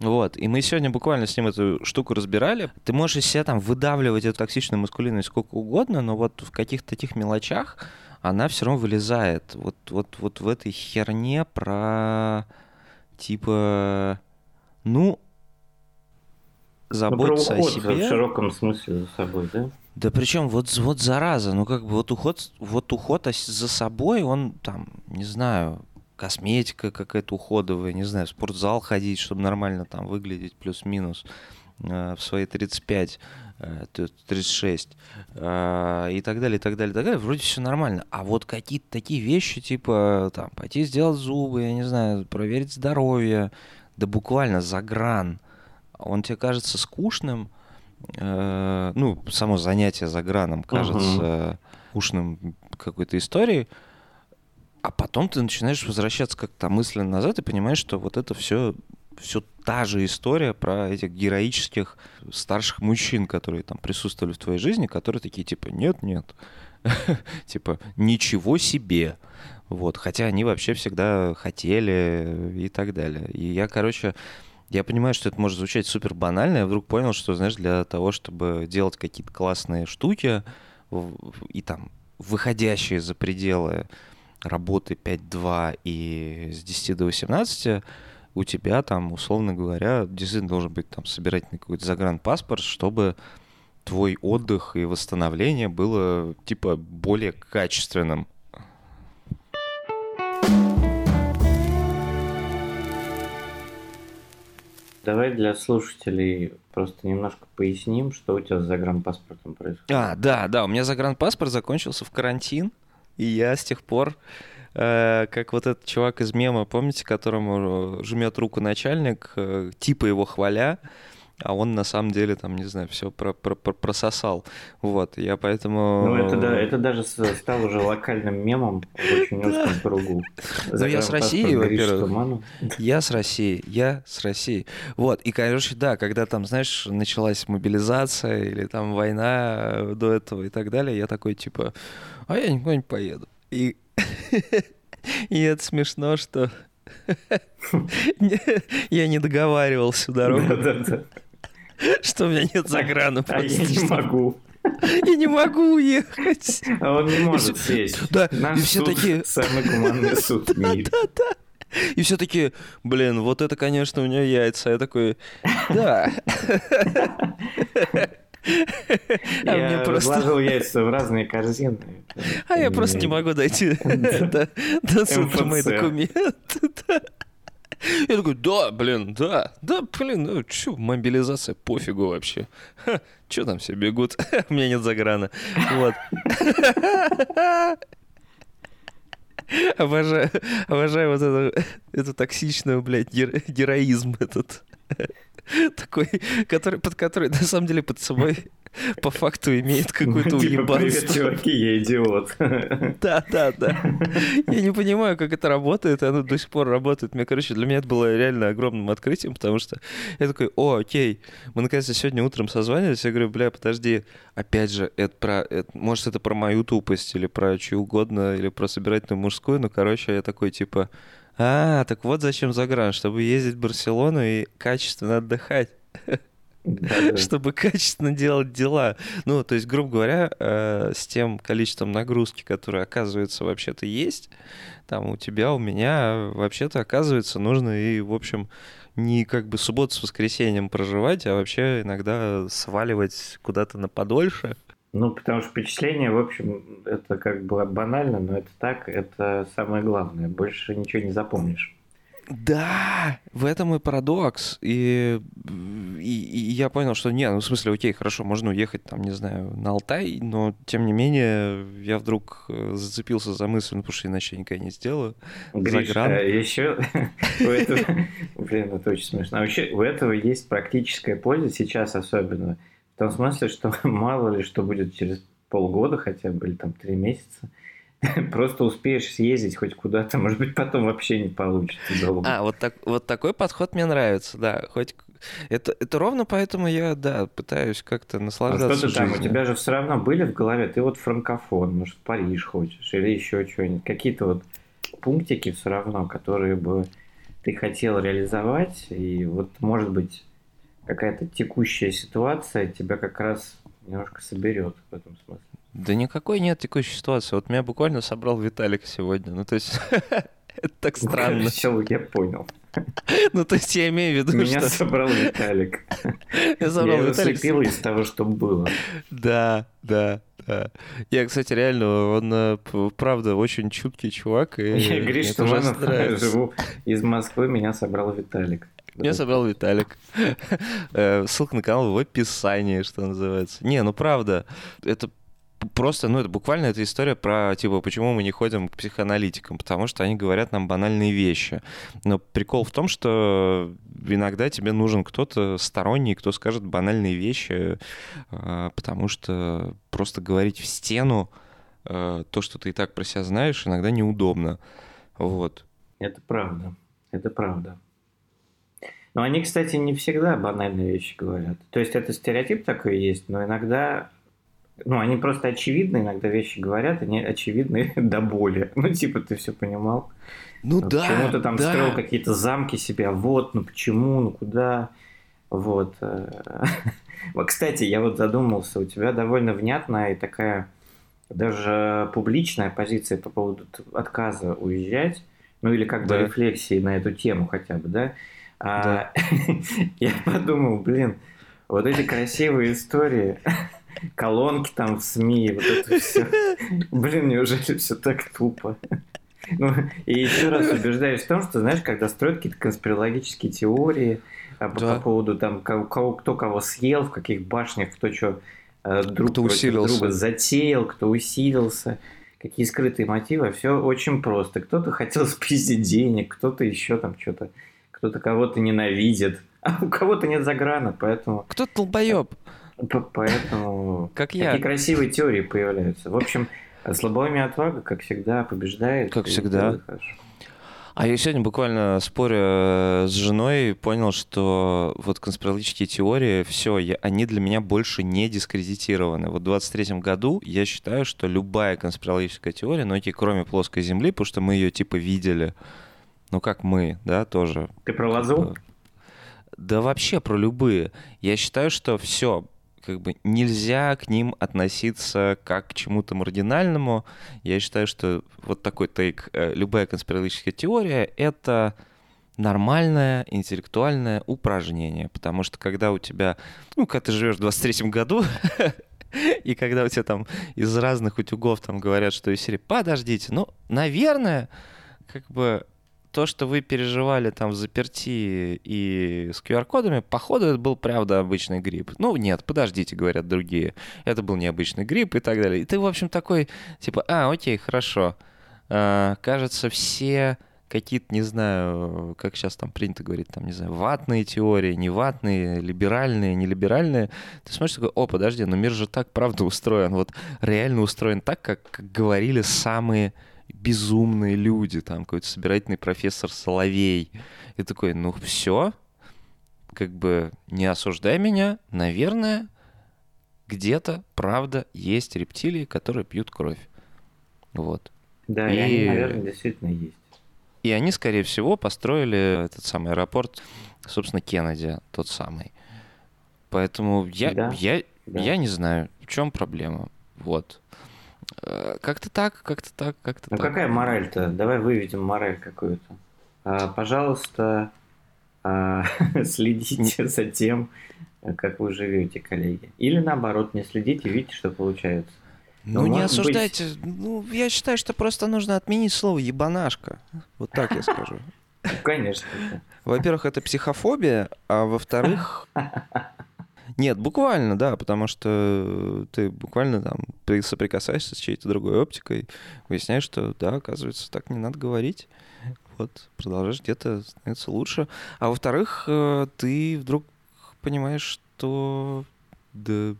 [0.00, 2.70] Вот, и мы сегодня буквально с ним эту штуку разбирали.
[2.84, 6.90] Ты можешь из себя там выдавливать эту токсичную маскулинность сколько угодно, но вот в каких-то
[6.90, 7.78] таких мелочах
[8.20, 9.54] она все равно вылезает.
[9.54, 12.44] Вот, вот, вот в этой херне про
[13.16, 14.20] типа,
[14.84, 15.18] ну,
[16.88, 17.94] Ну, про заботиться о уход себе.
[17.94, 19.70] в широком смысле за собой, да?
[19.96, 24.52] Да причем вот, вот зараза, ну как бы вот уход, вот уход за собой, он
[24.62, 25.84] там, не знаю,
[26.16, 31.24] косметика какая-то уходовая, не знаю, в спортзал ходить, чтобы нормально там выглядеть плюс-минус
[31.82, 33.18] э, в свои 35,
[33.58, 34.96] э, т- 36
[35.34, 38.04] э, и так далее, и так далее, и так далее, вроде все нормально.
[38.10, 43.50] А вот какие-то такие вещи, типа там пойти сделать зубы, я не знаю, проверить здоровье,
[43.96, 45.38] да буквально за гран,
[45.98, 47.50] он тебе кажется скучным,
[48.16, 51.58] э, ну, само занятие за граном кажется
[51.90, 53.68] скучным какой-то историей,
[54.82, 58.74] а потом ты начинаешь возвращаться как-то мысленно назад и понимаешь, что вот это все
[59.18, 61.96] все та же история про этих героических
[62.30, 66.34] старших мужчин, которые там присутствовали в твоей жизни, которые такие типа нет, нет,
[67.46, 69.16] типа ничего себе,
[69.68, 73.28] вот, хотя они вообще всегда хотели и так далее.
[73.32, 74.14] И я, короче,
[74.68, 76.58] я понимаю, что это может звучать супер банально.
[76.58, 80.42] Я вдруг понял, что, знаешь, для того, чтобы делать какие-то классные штуки
[81.48, 83.86] и там выходящие за пределы
[84.42, 87.82] работы 5-2 и с 10 до 18,
[88.34, 93.16] у тебя там, условно говоря, действительно должен быть там собирательный какой-то загранпаспорт, чтобы
[93.84, 98.26] твой отдых и восстановление было типа более качественным.
[105.06, 109.88] Давай для слушателей просто немножко поясним, что у тебя с загранпаспортом происходит.
[109.88, 112.72] А, да, да, у меня загранпаспорт закончился в карантин,
[113.16, 114.16] и я с тех пор,
[114.74, 120.24] э, как вот этот чувак из мема, помните, которому жмет руку начальник, э, типа его
[120.24, 120.80] хваля,
[121.42, 124.44] а он на самом деле там, не знаю, все про про про прососал.
[124.80, 126.06] Вот, я поэтому...
[126.06, 130.22] Ну, это, да, это даже стал уже локальным мемом в очень узком кругу.
[130.72, 132.42] Ну, я с России, во-первых.
[132.78, 134.66] Я с России, я с России.
[134.96, 140.48] Вот, и, короче, да, когда там, знаешь, началась мобилизация или там война до этого и
[140.48, 141.74] так далее, я такой, типа,
[142.26, 143.28] а я никуда не поеду.
[143.50, 143.76] И,
[145.28, 146.50] и это смешно, что
[148.90, 150.46] я не договаривался всю дорогу.
[152.02, 153.24] Что у меня нет заграна.
[153.28, 154.38] А я не могу.
[154.82, 156.62] Я не могу уехать.
[156.80, 157.98] А он не может сесть.
[158.10, 159.24] Да, Наш и все суд такие...
[159.24, 160.86] Самый гуманный суд в мире.
[160.90, 161.80] Да, да.
[161.94, 162.52] И все такие,
[162.84, 164.70] блин, вот это, конечно, у нее яйца.
[164.70, 165.16] Я такой,
[165.70, 166.10] да.
[169.44, 171.78] А Я просто- разложил яйца в разные корзины.
[172.48, 176.14] А я просто не могу дойти до суда мои документы.
[178.08, 182.48] Я такой, да, блин, да, да, блин, ну чё, мобилизация, пофигу вообще.
[182.76, 184.16] Ха, чё там все бегут?
[184.48, 185.30] У меня нет заграна.
[185.72, 185.94] Вот.
[189.76, 190.30] Обожаю,
[190.66, 191.62] обожаю вот эту,
[191.92, 194.64] эту токсичную, блядь, геро- героизм этот.
[195.76, 196.08] Такой,
[196.48, 198.50] который, под который, на самом деле, под собой
[199.02, 201.14] по факту имеет какое-то Типа, уебанство.
[201.14, 202.36] чуваки, я идиот.
[203.00, 203.76] Да, да, да.
[204.46, 207.14] Я не понимаю, как это работает, и оно до сих пор работает.
[207.14, 209.78] Мне, короче, для меня это было реально огромным открытием, потому что
[210.18, 211.20] я такой, о, окей,
[211.54, 216.06] мы наконец-то сегодня утром созванивались, я говорю, бля, подожди, опять же, это про, это- может,
[216.06, 220.22] это про мою тупость, или про чью угодно, или про собирательную мужскую, но, короче, я
[220.22, 220.90] такой, типа,
[221.38, 225.68] а, так вот зачем загран, чтобы ездить в Барселону и качественно отдыхать.
[227.16, 228.96] чтобы качественно делать дела.
[229.24, 234.30] Ну, то есть, грубо говоря, э, с тем количеством нагрузки, которое, оказывается, вообще-то есть,
[234.86, 238.48] там у тебя, у меня, вообще-то, оказывается, нужно и, в общем,
[238.96, 244.56] не как бы субботу с воскресеньем проживать, а вообще иногда сваливать куда-то на подольше.
[244.92, 249.82] Ну, потому что впечатление, в общем, это как бы банально, но это так, это самое
[249.82, 250.28] главное.
[250.28, 251.75] Больше ничего не запомнишь.
[252.28, 254.58] Да, в этом и парадокс.
[254.60, 255.20] И,
[256.00, 259.12] и, и я понял, что не, ну в смысле, окей, хорошо, можно уехать там, не
[259.12, 263.94] знаю, на Алтай, но тем не менее я вдруг э, зацепился за мысль, ну потому
[263.94, 265.14] что иначе я никогда не сделаю.
[265.54, 266.12] Гриш, Загран.
[266.12, 266.78] а еще
[267.40, 267.96] у этого,
[268.36, 269.38] блин, это очень смешно.
[269.38, 272.58] А вообще у этого есть практическая польза сейчас особенно.
[272.96, 276.96] В том смысле, что мало ли что будет через полгода хотя бы, или там три
[276.96, 277.48] месяца.
[278.32, 282.28] Просто успеешь съездить хоть куда-то, может быть, потом вообще не получится долго.
[282.28, 284.64] А, вот, так, вот такой подход мне нравится, да.
[284.70, 284.94] Хоть
[285.48, 289.12] это, это ровно поэтому я, да, пытаюсь как-то А наслаждаться что ты там?
[289.12, 292.92] У тебя же все равно были в голове, ты вот франкофон, может, в Париж хочешь,
[292.92, 293.84] или еще что-нибудь.
[293.84, 294.42] Какие-то вот
[295.00, 296.86] пунктики все равно, которые бы
[297.42, 300.24] ты хотел реализовать, и вот, может быть,
[300.84, 305.44] какая-то текущая ситуация тебя как раз немножко соберет в этом смысле.
[305.72, 307.36] Да никакой нет текущей ситуации.
[307.36, 309.32] Вот меня буквально собрал Виталик сегодня.
[309.32, 311.50] Ну, то есть, это так странно.
[311.50, 312.46] Всё, я понял.
[313.32, 314.68] Ну, то есть, я имею в виду, Меня что...
[314.68, 315.80] собрал Виталик.
[316.60, 317.38] Я собрал Я Виталик.
[317.38, 318.68] слепил из того, что было.
[319.10, 320.70] Да, да, да.
[321.10, 322.58] Я, кстати, реально, он, э,
[322.96, 324.58] правда, очень чуткий чувак.
[324.58, 325.46] И Я говорю, что
[326.18, 326.52] живу
[326.84, 328.68] из Москвы, меня собрал Виталик.
[328.96, 329.98] Меня собрал Виталик.
[330.92, 333.66] Э, Ссылка на канал в описании, что называется.
[333.66, 334.46] Не, ну правда,
[334.82, 335.10] это
[335.74, 339.86] просто, ну это буквально эта история про, типа, почему мы не ходим к психоаналитикам, потому
[339.86, 341.62] что они говорят нам банальные вещи.
[342.04, 343.74] Но прикол в том, что
[344.06, 347.78] иногда тебе нужен кто-то сторонний, кто скажет банальные вещи,
[348.30, 351.30] э, потому что просто говорить в стену
[351.84, 354.58] э, то, что ты и так про себя знаешь, иногда неудобно.
[355.18, 355.64] Вот.
[355.98, 356.74] Это правда.
[357.10, 357.78] Это правда.
[359.16, 361.56] Но они, кстати, не всегда банальные вещи говорят.
[361.70, 364.10] То есть это стереотип такой есть, но иногда...
[364.84, 368.70] Ну, они просто очевидно иногда вещи говорят, они очевидны до боли.
[368.74, 370.10] Ну, типа, ты все понимал.
[370.62, 371.70] Ну Ну, да, Почему ты там да.
[371.70, 373.10] строил какие-то замки себя?
[373.10, 374.90] Вот, ну почему, ну куда?
[375.48, 375.96] Вот.
[376.02, 376.28] э.
[377.32, 380.68] Вот, Кстати, я вот задумался, у тебя довольно внятная и такая
[381.30, 385.24] даже публичная позиция по поводу отказа уезжать,
[385.62, 386.18] ну или как бы Да.
[386.20, 388.12] рефлексии на эту тему хотя бы, да?
[388.58, 389.12] А,
[390.00, 391.16] Я подумал, блин,
[391.68, 393.38] вот эти красивые истории,
[394.14, 396.26] колонки там в СМИ, вот это все.
[396.90, 398.76] Блин, неужели все так тупо?
[399.58, 399.72] Ну,
[400.06, 404.20] и еще раз убеждаюсь в том, что, знаешь, когда строят какие-то конспирологические теории
[404.58, 404.94] а, по, Да.
[404.96, 408.40] по поводу там, кого, кто кого съел, в каких башнях, кто что
[408.84, 409.98] друг Кто усилился.
[409.98, 411.98] друга затеял, кто усилился,
[412.40, 414.60] какие скрытые мотивы, все очень просто.
[414.60, 417.50] Кто-то хотел спиздить денег, кто-то еще там что-то,
[417.96, 421.44] кто-то кого-то ненавидит, А у кого-то нет заграна, поэтому...
[421.48, 422.30] Кто долбоеб?
[423.12, 424.52] Поэтому как я.
[424.52, 426.10] такие красивые теории появляются.
[426.10, 426.46] В общем,
[426.92, 429.12] слабоумие отвага, как всегда, побеждает.
[429.12, 429.80] Как всегда.
[430.94, 437.26] А я сегодня буквально споря с женой понял, что вот конспирологические теории, все, я, они
[437.26, 439.28] для меня больше не дискредитированы.
[439.28, 444.10] Вот в 23 году я считаю, что любая конспирологическая теория, ну, окей, кроме плоской Земли,
[444.10, 445.54] потому что мы ее типа видели,
[446.30, 447.68] ну, как мы, да, тоже.
[447.84, 448.54] Ты про лазу?
[449.56, 450.92] Да вообще про любые.
[451.20, 452.44] Я считаю, что все,
[452.84, 457.04] как бы нельзя к ним относиться как к чему-то маргинальному.
[457.42, 461.74] Я считаю, что вот такой тейк, э, любая конспирологическая теория— это
[462.36, 466.36] нормальное интеллектуальное упражнение, потому что когда у тебя,
[466.76, 468.24] ну, когда ты живешь в 23 году,
[469.44, 473.48] и когда у тебя там из разных утюгов там говорят, что из серии «подождите», ну,
[473.68, 474.48] наверное,
[475.06, 475.66] как бы
[476.16, 481.60] то, что вы переживали там в заперти и с QR-кодами, походу, это был, правда, обычный
[481.60, 481.92] грипп.
[481.98, 483.74] Ну, нет, подождите, говорят другие.
[484.06, 485.60] Это был необычный грипп и так далее.
[485.60, 486.48] И ты, в общем, такой,
[486.80, 488.16] типа, а, окей, хорошо.
[488.70, 494.24] А, кажется, все какие-то, не знаю, как сейчас там принято говорить, там, не знаю, ватные
[494.24, 497.10] теории, не ватные, либеральные, не либеральные.
[497.44, 499.92] Ты смотришь такой, о, подожди, но мир же так, правда, устроен.
[499.92, 503.12] Вот реально устроен так, как, как говорили самые
[503.52, 507.10] безумные люди, там какой-то собирательный профессор Соловей.
[507.56, 508.72] И такой, ну все,
[509.72, 512.48] как бы не осуждай меня, наверное,
[513.48, 516.58] где-то, правда, есть рептилии, которые пьют кровь.
[517.52, 517.92] Вот.
[518.28, 519.94] Да, и, и они, наверное, действительно есть.
[520.62, 523.40] И они, скорее всего, построили этот самый аэропорт,
[523.86, 525.52] собственно, Кеннеди, тот самый.
[526.50, 528.20] Поэтому я, да, я, да.
[528.20, 529.88] я не знаю, в чем проблема.
[530.16, 530.60] Вот.
[531.42, 533.46] Э, как-то так, как-то так, как-то ну, так.
[533.46, 534.28] Ну какая мораль-то?
[534.28, 535.96] Давай выведем мораль какую-то.
[536.44, 537.70] А, пожалуйста,
[538.42, 538.84] а,
[539.24, 540.70] следите за тем,
[541.36, 542.70] как вы живете, коллеги.
[542.78, 545.12] Или наоборот, не следите, видите, что получается.
[545.64, 546.64] Ну, ну не осуждайте.
[546.64, 546.78] Быть...
[546.84, 549.98] Ну, я считаю, что просто нужно отменить слово ебанашка.
[550.38, 551.18] Вот так я скажу.
[551.82, 552.26] Конечно.
[552.84, 555.48] Во-первых, это психофобия, а во-вторых,
[556.76, 559.98] Нет, буквально, да, потому что ты буквально там
[560.42, 562.26] соприкасаешься с чьей-то другой оптикой,
[562.68, 565.08] выясняешь, что да, оказывается, так не надо говорить.
[565.78, 567.88] Вот, продолжаешь где-то становиться лучше.
[568.18, 570.04] А во-вторых, э, ты вдруг
[570.62, 572.04] понимаешь, что
[572.54, 572.94] да,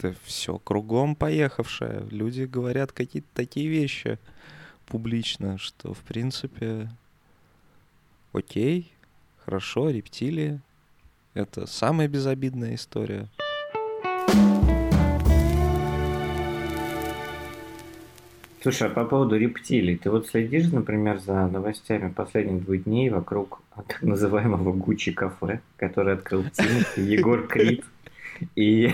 [0.00, 2.06] да все кругом поехавшее.
[2.10, 4.18] Люди говорят какие-то такие вещи
[4.86, 6.88] публично, что в принципе
[8.32, 8.92] окей,
[9.44, 10.60] хорошо, рептилии,
[11.38, 13.28] это самая безобидная история.
[18.60, 23.62] Слушай, а по поводу рептилий, ты вот следишь, например, за новостями последних двух дней вокруг
[23.76, 27.84] так называемого Гуччи кафе, который открыл Тимати, Егор Крид
[28.56, 28.90] и,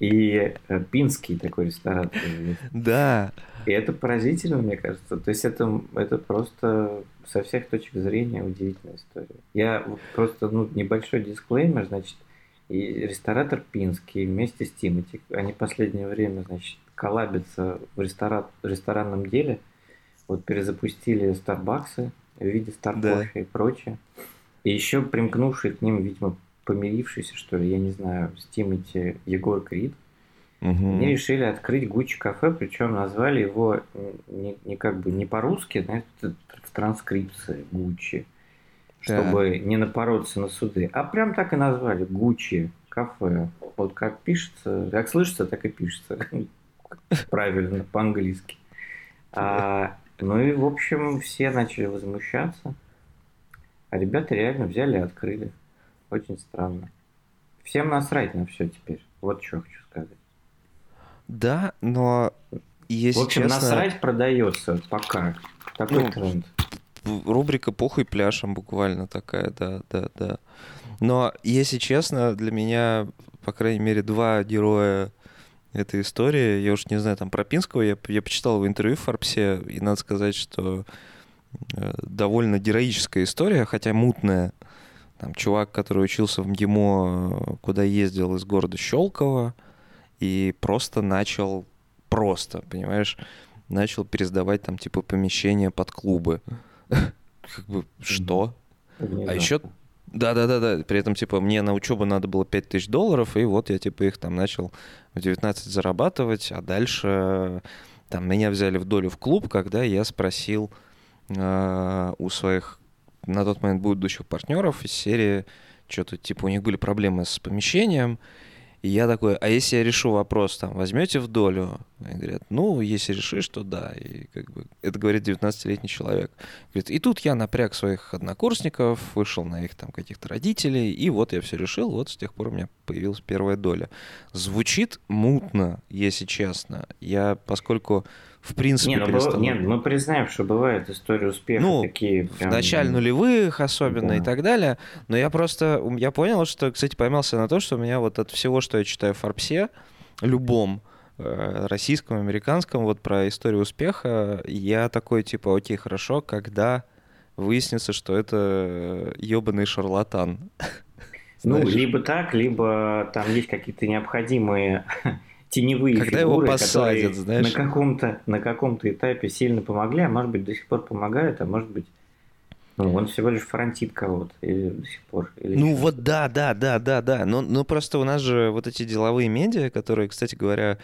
[0.00, 2.10] и э, Пинский такой ресторан.
[2.72, 3.32] Да.
[3.66, 5.16] И это поразительно, мне кажется.
[5.16, 9.40] То есть это, это просто со всех точек зрения удивительная история.
[9.54, 12.16] Я просто, ну, небольшой дисклеймер, значит,
[12.68, 19.60] и ресторатор Пинский вместе с Тимати, они последнее время, значит, коллабятся в ресторан, ресторанном деле.
[20.28, 23.40] Вот перезапустили Старбаксы в виде Старкофе да.
[23.40, 23.98] и прочее.
[24.64, 29.60] И еще примкнувший к ним, видимо, помирившийся, что ли, я не знаю, с Тимати Егор
[29.62, 29.92] Крид,
[30.64, 30.96] Угу.
[30.96, 33.80] Они решили открыть Гуччи кафе, причем назвали его
[34.28, 38.24] не, не как бы не по-русски, знаете, в транскрипции Гуччи,
[39.00, 39.58] чтобы да.
[39.58, 43.48] не напороться на суды, а прям так и назвали Гуччи кафе.
[43.76, 46.18] Вот как пишется, как слышится, так и пишется.
[47.30, 48.56] Правильно, по-английски.
[49.32, 52.74] А, ну и, в общем, все начали возмущаться.
[53.90, 55.52] А ребята реально взяли и открыли.
[56.14, 56.92] Очень странно.
[57.64, 59.04] Всем насрать на все теперь.
[59.20, 60.18] Вот что хочу сказать.
[61.26, 62.32] Да, но
[62.88, 63.60] если В общем, честно...
[63.60, 65.36] насрать продается пока.
[65.76, 66.46] Такой ну, тренд.
[67.26, 70.38] Рубрика «Похуй пляшем» буквально такая, да, да, да.
[71.00, 73.08] Но, если честно, для меня,
[73.44, 75.10] по крайней мере, два героя
[75.72, 79.00] этой истории, я уж не знаю, там, про Пинского, я, я почитал его интервью в
[79.00, 80.84] Форбсе, и надо сказать, что
[81.76, 84.52] э, довольно героическая история, хотя мутная.
[85.24, 89.54] Там чувак, который учился в МГИМО, куда ездил из города Щелково,
[90.20, 91.64] и просто начал,
[92.10, 93.16] просто, понимаешь,
[93.70, 96.42] начал пересдавать там типа помещения под клубы.
[96.90, 98.54] Как бы, что?
[98.98, 99.62] А еще
[100.08, 100.84] да-да-да-да.
[100.84, 104.18] При этом, типа, мне на учебу надо было 5000 долларов, и вот я, типа, их
[104.18, 104.72] там начал
[105.14, 107.62] в 19 зарабатывать, а дальше
[108.10, 110.70] там меня взяли в долю в клуб, когда я спросил
[111.30, 112.78] э, у своих
[113.26, 115.44] на тот момент будущих партнеров из серии,
[115.88, 118.18] что-то типа у них были проблемы с помещением,
[118.84, 121.80] и я такой, а если я решу вопрос, там, возьмете в долю?
[122.00, 123.94] И говорят, ну, если решишь, то да.
[123.98, 126.30] И как бы это говорит 19-летний человек.
[126.70, 131.32] Говорит, и тут я напряг своих однокурсников, вышел на их там каких-то родителей, и вот
[131.32, 133.88] я все решил, вот с тех пор у меня появилась первая доля.
[134.34, 136.86] Звучит мутно, если честно.
[137.00, 138.04] Я, поскольку
[138.44, 139.40] в принципе не, ну.
[139.40, 142.28] Нет, мы признаем, что бывают истории успеха ну, такие.
[142.28, 142.50] Прям...
[142.50, 144.16] В начале нулевых особенно да.
[144.16, 144.76] и так далее.
[145.08, 148.30] Но я просто, я понял, что, кстати, поймался на то, что у меня вот от
[148.30, 149.70] всего, что я читаю в Форбсе,
[150.20, 150.82] любом,
[151.16, 156.84] э, российском, американском, вот про историю успеха, я такой, типа, окей, хорошо, когда
[157.36, 160.50] выяснится, что это ебаный шарлатан.
[161.46, 164.84] Ну, либо так, либо там есть какие-то необходимые
[165.54, 167.54] теневые Когда фигуры, его посадят, которые знаешь.
[167.54, 171.46] на каком-то на каком-то этапе сильно помогли, а может быть до сих пор помогают, а
[171.46, 171.86] может быть
[172.76, 175.30] ну, он всего лишь фронтит кого-то или до сих пор.
[175.36, 177.24] Или ну вот да, да, да, да, да.
[177.24, 180.78] Но, но просто у нас же вот эти деловые медиа, которые, кстати говоря,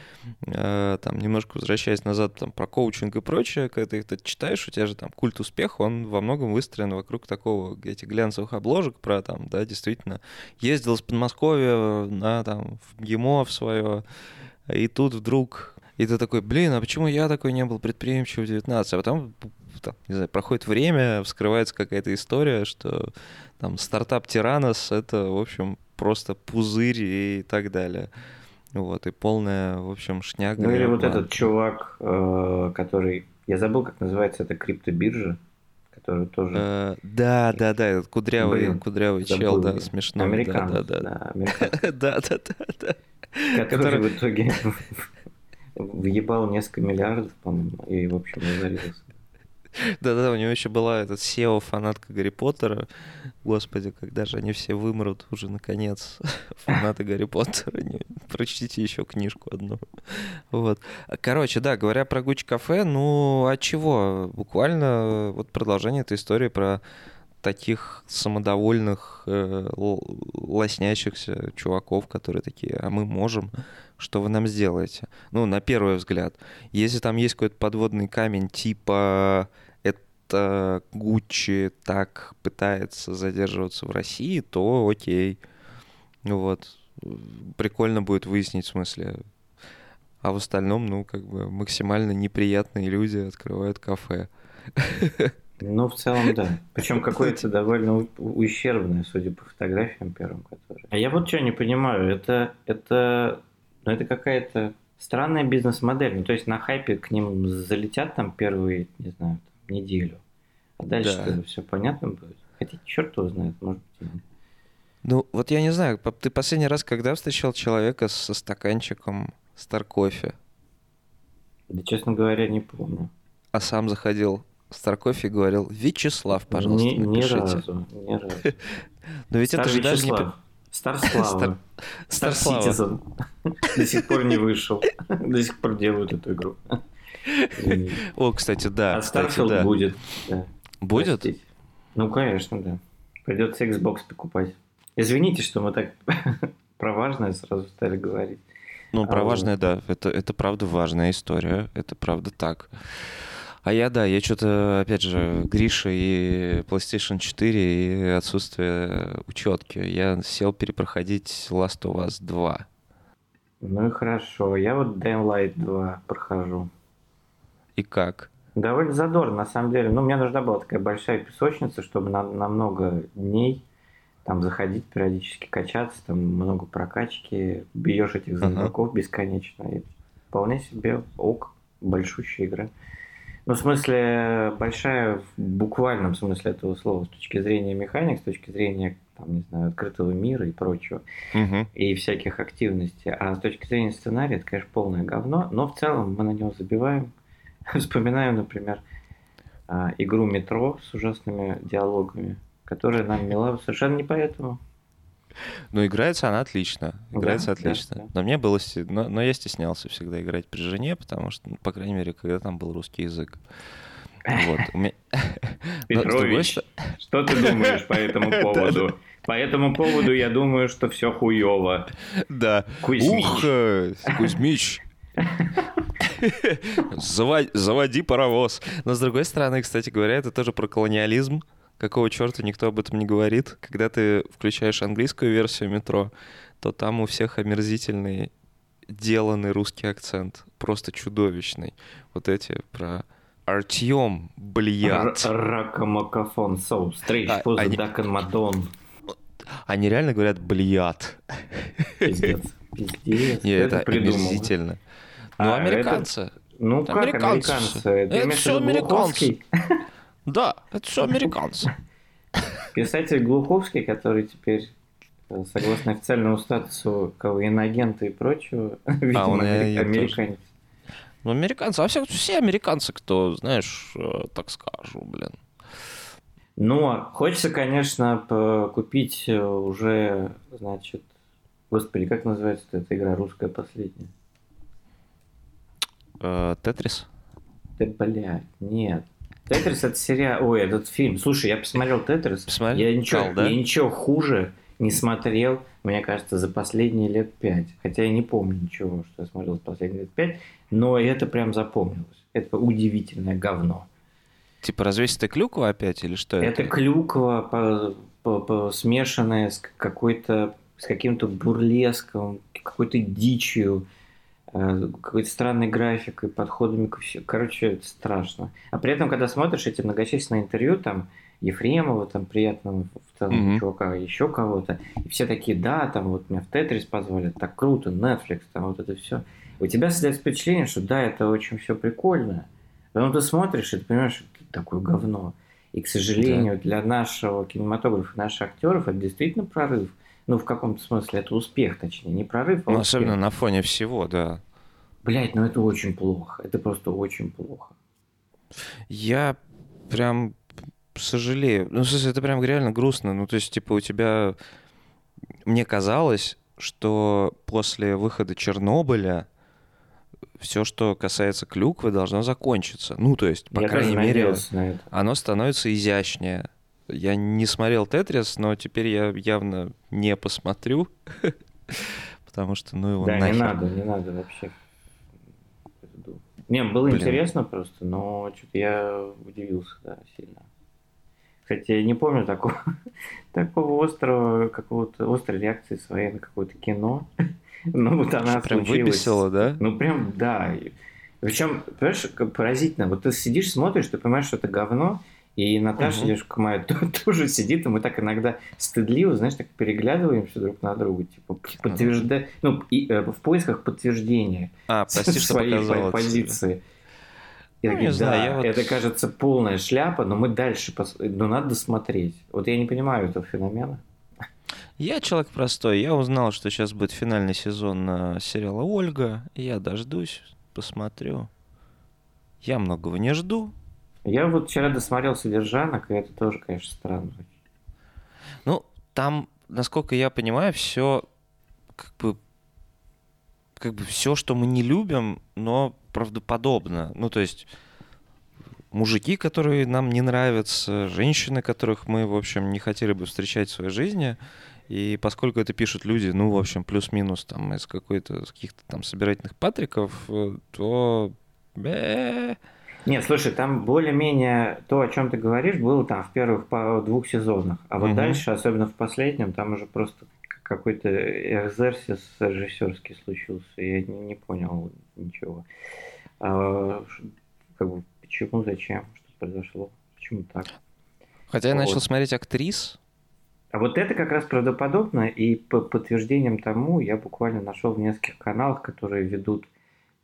[0.47, 4.71] э, там немножко возвращаясь назад там про коучинг и прочее, когда ты это читаешь, у
[4.71, 9.21] тебя же там культ успеха, он во многом выстроен вокруг такого этих глянцевых обложек про
[9.21, 10.21] там, да, действительно,
[10.61, 14.05] ездил из Подмосковья на там в ГИМО в свое,
[14.73, 18.49] и тут вдруг и ты такой, блин, а почему я такой не был предприимчивым в
[18.49, 18.95] 19?
[18.95, 19.35] А потом,
[19.83, 23.11] там, не знаю, проходит время, вскрывается какая-то история, что
[23.59, 28.09] там стартап Тиранос— это, в общем, просто пузырь и так далее.
[28.73, 30.63] Вот, и полная, в общем, шняга.
[30.63, 33.27] Ну или вот этот чувак, э, который...
[33.47, 35.37] Я забыл, как называется эта криптобиржа,
[36.01, 36.55] который тоже...
[36.57, 40.27] Э, да, да, да, этот кудрявый, Блин, кудрявый чел, да, смешной.
[40.27, 41.93] Американец, да, да, да.
[41.93, 42.37] Да, да, да,
[42.81, 43.65] да.
[43.67, 44.53] Который в итоге
[45.75, 49.03] въебал несколько миллиардов, по-моему, и, в общем, разорился.
[50.01, 52.89] Да-да, у него еще была этот SEO фанатка Гарри Поттера.
[53.45, 56.19] Господи, когда же они все вымрут уже наконец.
[56.65, 57.81] Фанаты Гарри Поттера.
[57.81, 59.79] Не, прочтите еще книжку одну.
[60.51, 60.81] Вот.
[61.21, 64.31] Короче, да, говоря про Гуч кафе, ну а чего?
[64.35, 66.81] Буквально вот продолжение этой истории про
[67.41, 73.51] таких самодовольных, э, лоснящихся чуваков, которые такие, а мы можем,
[73.97, 75.09] что вы нам сделаете?
[75.31, 76.35] Ну, на первый взгляд.
[76.73, 79.49] Если там есть какой-то подводный камень, типа
[79.83, 85.39] это Гуччи так пытается задерживаться в России, то окей.
[86.23, 86.79] Вот.
[87.57, 89.21] Прикольно будет выяснить, в смысле,
[90.21, 94.29] а в остальном, ну, как бы максимально неприятные люди открывают кафе.
[95.61, 96.59] Ну, в целом, да.
[96.75, 100.87] Причем какое-то довольно ущербное, судя по фотографиям первым, которые.
[100.91, 103.41] А я вот что не понимаю, это, это,
[103.85, 106.17] ну, это какая-то странная бизнес-модель.
[106.17, 110.19] Ну, то есть на хайпе к ним залетят там первые, не знаю, там, неделю.
[110.79, 111.43] А дальше да.
[111.43, 112.37] все понятно будет.
[112.59, 114.11] Хотя черт его знает, может быть.
[115.03, 120.35] Ну, вот я не знаю, ты последний раз когда встречал человека со стаканчиком Старкофе?
[121.69, 123.09] Да, честно говоря, не помню.
[123.53, 127.35] А сам заходил Старкофи говорил, Вячеслав, пожалуйста, ни, напишите.
[127.35, 128.35] Ни разу, ни разу.
[129.31, 130.33] Но ведь Стар это же даже не...
[130.71, 131.59] Старслава.
[132.09, 133.01] Стар Citizen.
[133.77, 134.83] До сих пор не вышел.
[135.09, 136.57] До сих пор делают эту игру.
[138.17, 138.97] О, кстати, да.
[138.97, 139.97] А Starfield будет.
[140.81, 141.27] Будет?
[141.95, 142.79] Ну, конечно, да.
[143.25, 144.55] Придется Xbox покупать.
[144.97, 145.93] Извините, что мы так
[146.79, 148.39] про важное сразу стали говорить.
[148.93, 149.83] Ну, про а важное, да.
[149.89, 151.69] Это, это правда важная история.
[151.75, 152.69] Это правда так.
[153.63, 159.79] А я, да, я что-то, опять же, Гриша и PlayStation 4 и отсутствие учетки.
[159.79, 162.67] Я сел перепроходить Last of Us 2.
[163.61, 164.57] Ну и хорошо.
[164.57, 166.69] Я вот Dying Light 2 прохожу.
[167.77, 168.31] И как?
[168.55, 169.91] Довольно задорно, на самом деле.
[169.91, 173.63] Ну, мне нужна была такая большая песочница, чтобы на, на много дней
[174.25, 178.95] там заходить периодически, качаться, там много прокачки, бьешь этих зомбаков uh-huh.
[178.95, 179.63] бесконечно.
[179.65, 179.83] И
[180.29, 182.69] вполне себе ок, большущая игра.
[183.51, 188.53] Ну, в смысле, большая в буквальном смысле этого слова, с точки зрения механик, с точки
[188.53, 191.03] зрения, там, не знаю, открытого мира и прочего,
[191.35, 191.67] угу.
[191.75, 193.11] и всяких активностей.
[193.11, 196.55] А с точки зрения сценария, это, конечно, полное говно, но в целом мы на него
[196.57, 197.11] забиваем.
[197.75, 198.83] Вспоминаю, например,
[199.67, 204.61] а, игру «Метро» с ужасными диалогами, которая нам мила совершенно не поэтому.
[205.73, 206.95] Ну, играется она отлично.
[207.13, 207.97] Играется да, отлично.
[207.97, 208.11] Да, да.
[208.15, 208.59] Но мне было...
[208.77, 212.39] Но, но я стеснялся всегда играть при жене, потому что, ну, по крайней мере, когда
[212.39, 213.39] там был русский язык.
[214.27, 214.61] Вот.
[215.89, 216.59] Петрович,
[216.99, 218.99] что ты думаешь по этому поводу?
[219.25, 221.89] По этому поводу я думаю, что все хуево.
[222.29, 222.65] Да.
[222.83, 223.25] Кузьмич.
[223.25, 224.81] Ух, э, Кузьмич.
[226.97, 228.61] Заводи, заводи паровоз.
[228.85, 231.43] Но с другой стороны, кстати говоря, это тоже про колониализм
[231.81, 233.57] какого черта никто об этом не говорит.
[233.61, 236.13] Когда ты включаешь английскую версию метро,
[236.61, 238.31] то там у всех омерзительный
[238.87, 240.45] деланный русский акцент.
[240.59, 241.73] Просто чудовищный.
[242.13, 243.05] Вот эти про
[243.47, 245.25] Артем, блядь.
[245.25, 248.69] Ракамакафон, соу, стрейч, А, поза, дакон, мадон.
[249.67, 251.17] Они реально говорят блядь.
[251.99, 252.43] Пиздец.
[252.73, 253.43] Пиздец.
[253.43, 254.79] Не, это омерзительно.
[255.39, 256.31] Ну, А, американцы.
[256.59, 257.89] Ну как американцы американцы?
[257.89, 259.43] Это имеешь в всё виду Глуховский?
[260.31, 261.75] Да, это все американцы.
[262.75, 264.71] Писатель Глуховский, который теперь,
[265.29, 269.81] э, согласно официальному статусу кого, иноагента и прочего, видимо, А, он амери- тоже.
[269.81, 270.39] американец.
[271.25, 275.33] Ну, американцы, а все, все американцы, кто, знаешь, э, так скажу, блин.
[276.57, 281.03] Но хочется, конечно, купить э, уже, значит,
[281.71, 284.09] господи, как называется эта игра русская последняя?
[286.63, 287.07] Тетрис?
[287.79, 289.05] Да, блядь, нет.
[289.51, 291.19] Тетрис это сериал, ой, этот фильм.
[291.19, 292.45] Слушай, я посмотрел Тетрис.
[292.45, 293.49] Посмотрел, Я ничего, да?
[293.49, 297.67] я ничего хуже не смотрел, мне кажется, за последние лет пять.
[297.83, 300.39] Хотя я не помню ничего, что я смотрел за последние лет пять,
[300.71, 302.07] но это прям запомнилось.
[302.33, 303.87] Это удивительное говно.
[304.63, 306.47] Типа развесистая клюква опять или что это?
[306.63, 313.85] Это клюква, по- по- по- смешанная с какой-то с каким-то бурлеском, какой-то дичью,
[314.53, 317.25] э, какой-то странной графикой, подходами ко всему.
[317.27, 318.51] Короче, это страшно.
[318.71, 321.09] А при этом, когда смотришь эти многочисленные интервью, там,
[321.41, 322.85] Ефремова, там, приятного
[323.19, 323.59] там, Мгм.
[323.59, 327.91] чувака, еще кого-то, и все такие, да, там, вот меня в Тетрис позвали, так круто,
[327.91, 329.23] Netflix, там, вот это все.
[329.59, 332.47] У тебя создается впечатление, что да, это очень все прикольно.
[332.93, 335.35] Потом ты смотришь, и ты понимаешь, что это такое говно.
[335.73, 339.91] И, к сожалению, для нашего кинематографа, наших актеров, это действительно прорыв.
[340.31, 344.07] Ну, в каком-то смысле, это успех, точнее, не прорыв, а Ну, особенно на фоне всего,
[344.07, 344.41] да.
[345.03, 346.41] Блять, ну это очень плохо.
[346.45, 347.75] Это просто очень плохо.
[348.89, 349.35] Я
[349.91, 350.35] прям
[350.95, 351.67] сожалею.
[351.73, 353.13] Ну, в смысле, это прям реально грустно.
[353.13, 354.37] Ну, то есть, типа, у тебя...
[355.47, 359.27] Мне казалось, что после выхода Чернобыля
[360.39, 362.95] все, что касается клюквы, должно закончиться.
[362.99, 364.37] Ну, то есть, по Я крайней мере,
[364.93, 366.51] оно становится изящнее.
[366.93, 370.89] Я не смотрел Тетрис, но теперь я явно не посмотрю.
[372.27, 373.35] Потому что, ну его Да, нахер.
[373.35, 374.51] не надо, не надо вообще.
[376.49, 376.97] Не, было Блин.
[376.97, 380.43] интересно просто, но что-то я удивился, да, сильно.
[381.43, 382.61] Кстати, я не помню такого,
[383.33, 387.07] такого острого, какого-то острой реакции своей на какое-то кино.
[387.67, 388.87] Ну, вот она Прям случилась.
[388.87, 389.55] выписала, да?
[389.61, 390.55] Ну, прям, да.
[391.21, 392.87] Причем, понимаешь, поразительно.
[392.89, 395.03] Вот ты сидишь, смотришь, ты понимаешь, что это говно,
[395.37, 396.07] и Наташа, Мгм.
[396.09, 400.75] девушка моя, то- тоже сидит, и мы так иногда стыдливо, знаешь, так переглядываемся друг на
[400.75, 406.63] друга, типа, подтверждая, ну, и, э, в поисках подтверждения А, прости, своей по- позиции.
[407.63, 410.97] Я Ну, не знаю, да, я вот- это кажется полная шляпа, но мы дальше, пос...
[410.99, 412.17] ну, надо досмотреть.
[412.33, 413.79] Вот я не понимаю этого феномена.
[414.79, 415.81] Я человек простой.
[415.81, 419.23] Я узнал, что сейчас будет финальный сезон э, сериала «Ольга».
[419.35, 420.23] Я дождусь,
[420.55, 421.29] посмотрю.
[422.41, 423.53] Я многого не жду.
[424.05, 427.13] Я вот вчера досмотрел «Содержанок», и это тоже, конечно, странно.
[428.45, 431.05] Ну, там, насколько я понимаю, все
[431.77, 432.17] как бы
[433.55, 436.93] как бы все, что мы не любим, но правдоподобно.
[436.95, 437.47] Ну, то есть
[438.71, 443.53] мужики, которые нам не нравятся, женщины, которых мы, в общем, не хотели бы встречать в
[443.53, 444.17] своей жизни.
[444.69, 449.37] И поскольку это пишут люди, ну, в общем, плюс-минус там из какой-то, каких-то там собирательных
[449.37, 451.13] патриков, э, то...
[452.87, 456.49] Нет, слушай, там более-менее то, о чем ты говоришь, было там в первых
[456.85, 457.59] двух сезонах.
[457.69, 457.97] А вот Мгм.
[457.97, 460.07] дальше, особенно в последнем, там уже просто
[460.43, 463.47] какой-то экзерсис режиссерский случился.
[463.57, 465.45] Я не, не понял ничего.
[466.21, 466.85] А,
[467.57, 470.47] как бы, почему, зачем, что произошло, почему так.
[471.29, 471.85] Хотя я начал Вот.
[471.85, 472.79] смотреть актрис,
[473.53, 478.19] А вот это как раз правдоподобно, и по подтверждением тому я буквально нашел в нескольких
[478.19, 479.45] каналах, которые ведут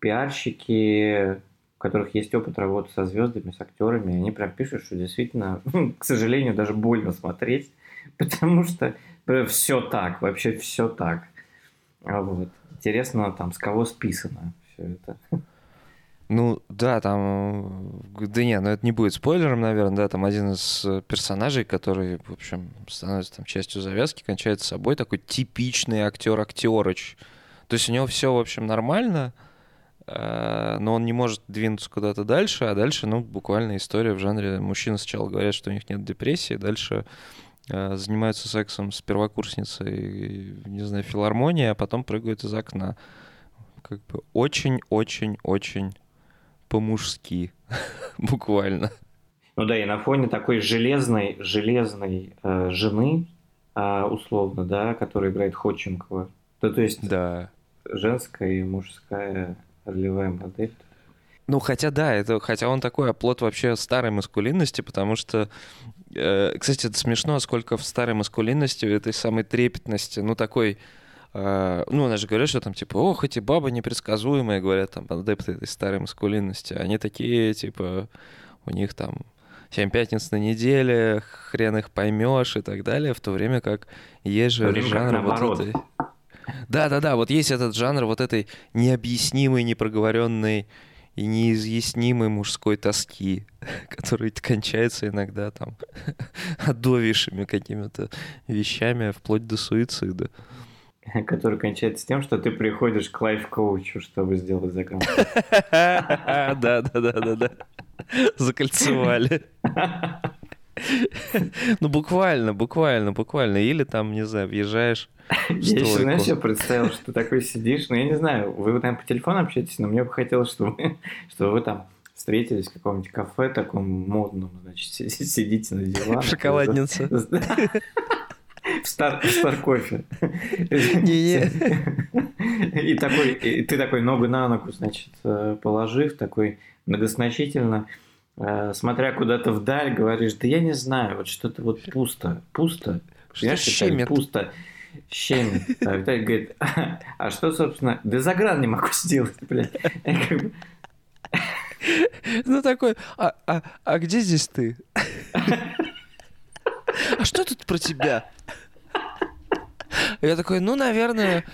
[0.00, 1.40] пиарщики,
[1.86, 5.60] которых есть опыт работы со звездами, с актерами, они прям пишут, что действительно,
[5.98, 7.70] к сожалению, даже больно смотреть,
[8.18, 8.94] потому что
[9.46, 11.24] все так, вообще все так.
[12.04, 12.48] А вот.
[12.72, 15.16] Интересно, там, с кого списано все это.
[16.28, 18.02] Ну, да, там...
[18.18, 21.64] э, Да не, ну это не будет спойлером, наверное, да, там один из э, персонажей,
[21.64, 27.16] который, в общем, становится там частью завязки, кончает с собой, такой типичный актер-актерыч.
[27.68, 29.32] То есть у него все, в общем, нормально,
[30.06, 34.98] но он не может двинуться куда-то дальше, а дальше, ну, буквально история в жанре мужчины
[34.98, 37.04] сначала говорят, что у них нет депрессии, дальше
[37.68, 42.96] э, занимаются сексом с первокурсницей, не знаю, филармонии, а потом прыгают из окна.
[43.82, 45.96] Как бы очень-очень-очень
[46.68, 47.52] по-мужски,
[48.18, 48.90] буквально.
[49.56, 53.26] Ну да, и на фоне такой железной, железной э, жены,
[53.74, 56.30] э, условно, да, которая играет Ходченкова.
[56.62, 57.50] Да, то есть Да.
[57.90, 59.56] женская и мужская
[59.86, 60.72] ролевая модель.
[61.46, 65.48] Ну, хотя да, это, хотя он такой оплот вообще старой маскулинности, потому что,
[66.14, 70.76] э, кстати, это смешно, сколько в старой маскулинности, этой самой трепетности, ну, такой,
[71.34, 75.52] э, ну, она же говорит, что там, типа, ох, эти бабы непредсказуемые, говорят, там, адепты
[75.52, 78.08] этой старой маскулинности, они такие, типа,
[78.64, 79.18] у них там
[79.70, 83.86] семь пятниц на неделе, хрен их поймешь и так далее, в то время как
[84.24, 85.72] есть же время как жанр вот этой...
[86.68, 90.66] Да-да-да, вот есть этот жанр вот этой необъяснимой, непроговоренной
[91.16, 93.46] и неизъяснимой мужской тоски,
[93.88, 95.76] который кончается иногда там
[96.58, 98.10] отдовейшими какими-то
[98.46, 100.30] вещами, вплоть до суицида.
[101.26, 105.02] Который кончается тем, что ты приходишь к лайф-коучу, чтобы сделать заказ.
[105.70, 107.50] Да-да-да-да-да.
[108.36, 109.42] Закольцевали.
[111.80, 113.58] Ну, буквально, буквально, буквально.
[113.58, 115.08] Или там, не знаю, въезжаешь
[115.50, 118.96] Я еще, знаешь, я представил, что ты такой сидишь, ну, я не знаю, вы там
[118.96, 120.96] по телефону общаетесь, но мне бы хотелось, чтобы,
[121.30, 126.22] чтобы вы там встретились в каком-нибудь кафе таком модном, значит, си- си- сидите на диване.
[126.28, 127.08] Шоколадница.
[128.82, 130.02] В стар, в стар кофе.
[130.70, 131.52] Не-не.
[132.82, 137.86] И такой, и ты такой ногу на ногу, значит, э, положив, такой многозначительно,
[138.36, 143.00] э, смотря куда-то вдаль, говоришь, да я не знаю, вот что-то вот пусто, пусто.
[143.32, 144.08] Что Понимаешь, щемит.
[144.08, 144.52] пусто.
[145.10, 145.62] Щемит.
[145.86, 146.56] А Виталий говорит,
[147.18, 149.72] а что, собственно, да за гран не могу сделать, блядь.
[152.44, 154.76] Ну такой, а, а, а где здесь ты?
[157.18, 158.28] А что тут про тебя?
[160.20, 161.44] Я такой, ну, наверное,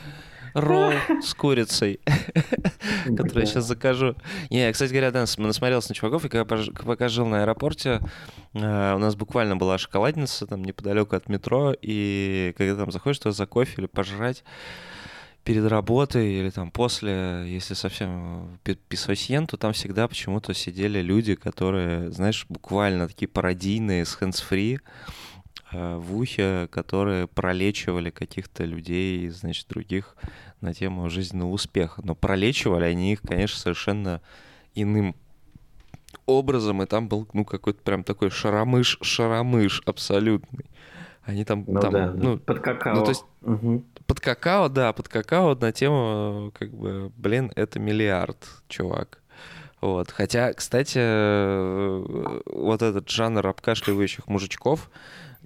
[0.54, 0.92] ролл
[1.22, 2.00] с курицей,
[3.16, 4.14] который я сейчас закажу.
[4.50, 6.28] Не, я, кстати говоря, да, см- насмотрелся на чуваков, и
[6.84, 8.00] пока жил на аэропорте,
[8.54, 13.32] э, у нас буквально была шоколадница там неподалеку от метро, и когда там заходишь туда
[13.32, 14.44] за кофе или пожрать,
[15.44, 21.34] перед работой или там после, если совсем пи- писосьен, то там всегда почему-то сидели люди,
[21.34, 24.78] которые, знаешь, буквально такие пародийные с hands-free
[25.72, 30.16] в ухе, которые пролечивали каких-то людей, значит, других
[30.60, 32.02] на тему жизненного успеха.
[32.04, 34.20] Но пролечивали они их, конечно, совершенно
[34.74, 35.14] иным
[36.26, 40.66] образом, и там был, ну, какой-то прям такой шаромыш-шаромыш абсолютный.
[41.24, 42.94] Они там, ну там, да, ну, под какао.
[42.96, 43.84] ну, то есть Мгм.
[44.06, 48.36] под какао, да, под какао на тему, как бы, блин, это миллиард,
[48.68, 49.20] чувак.
[49.80, 50.10] Вот.
[50.10, 54.90] Хотя, кстати, э, вот этот жанр обкашливающих мужичков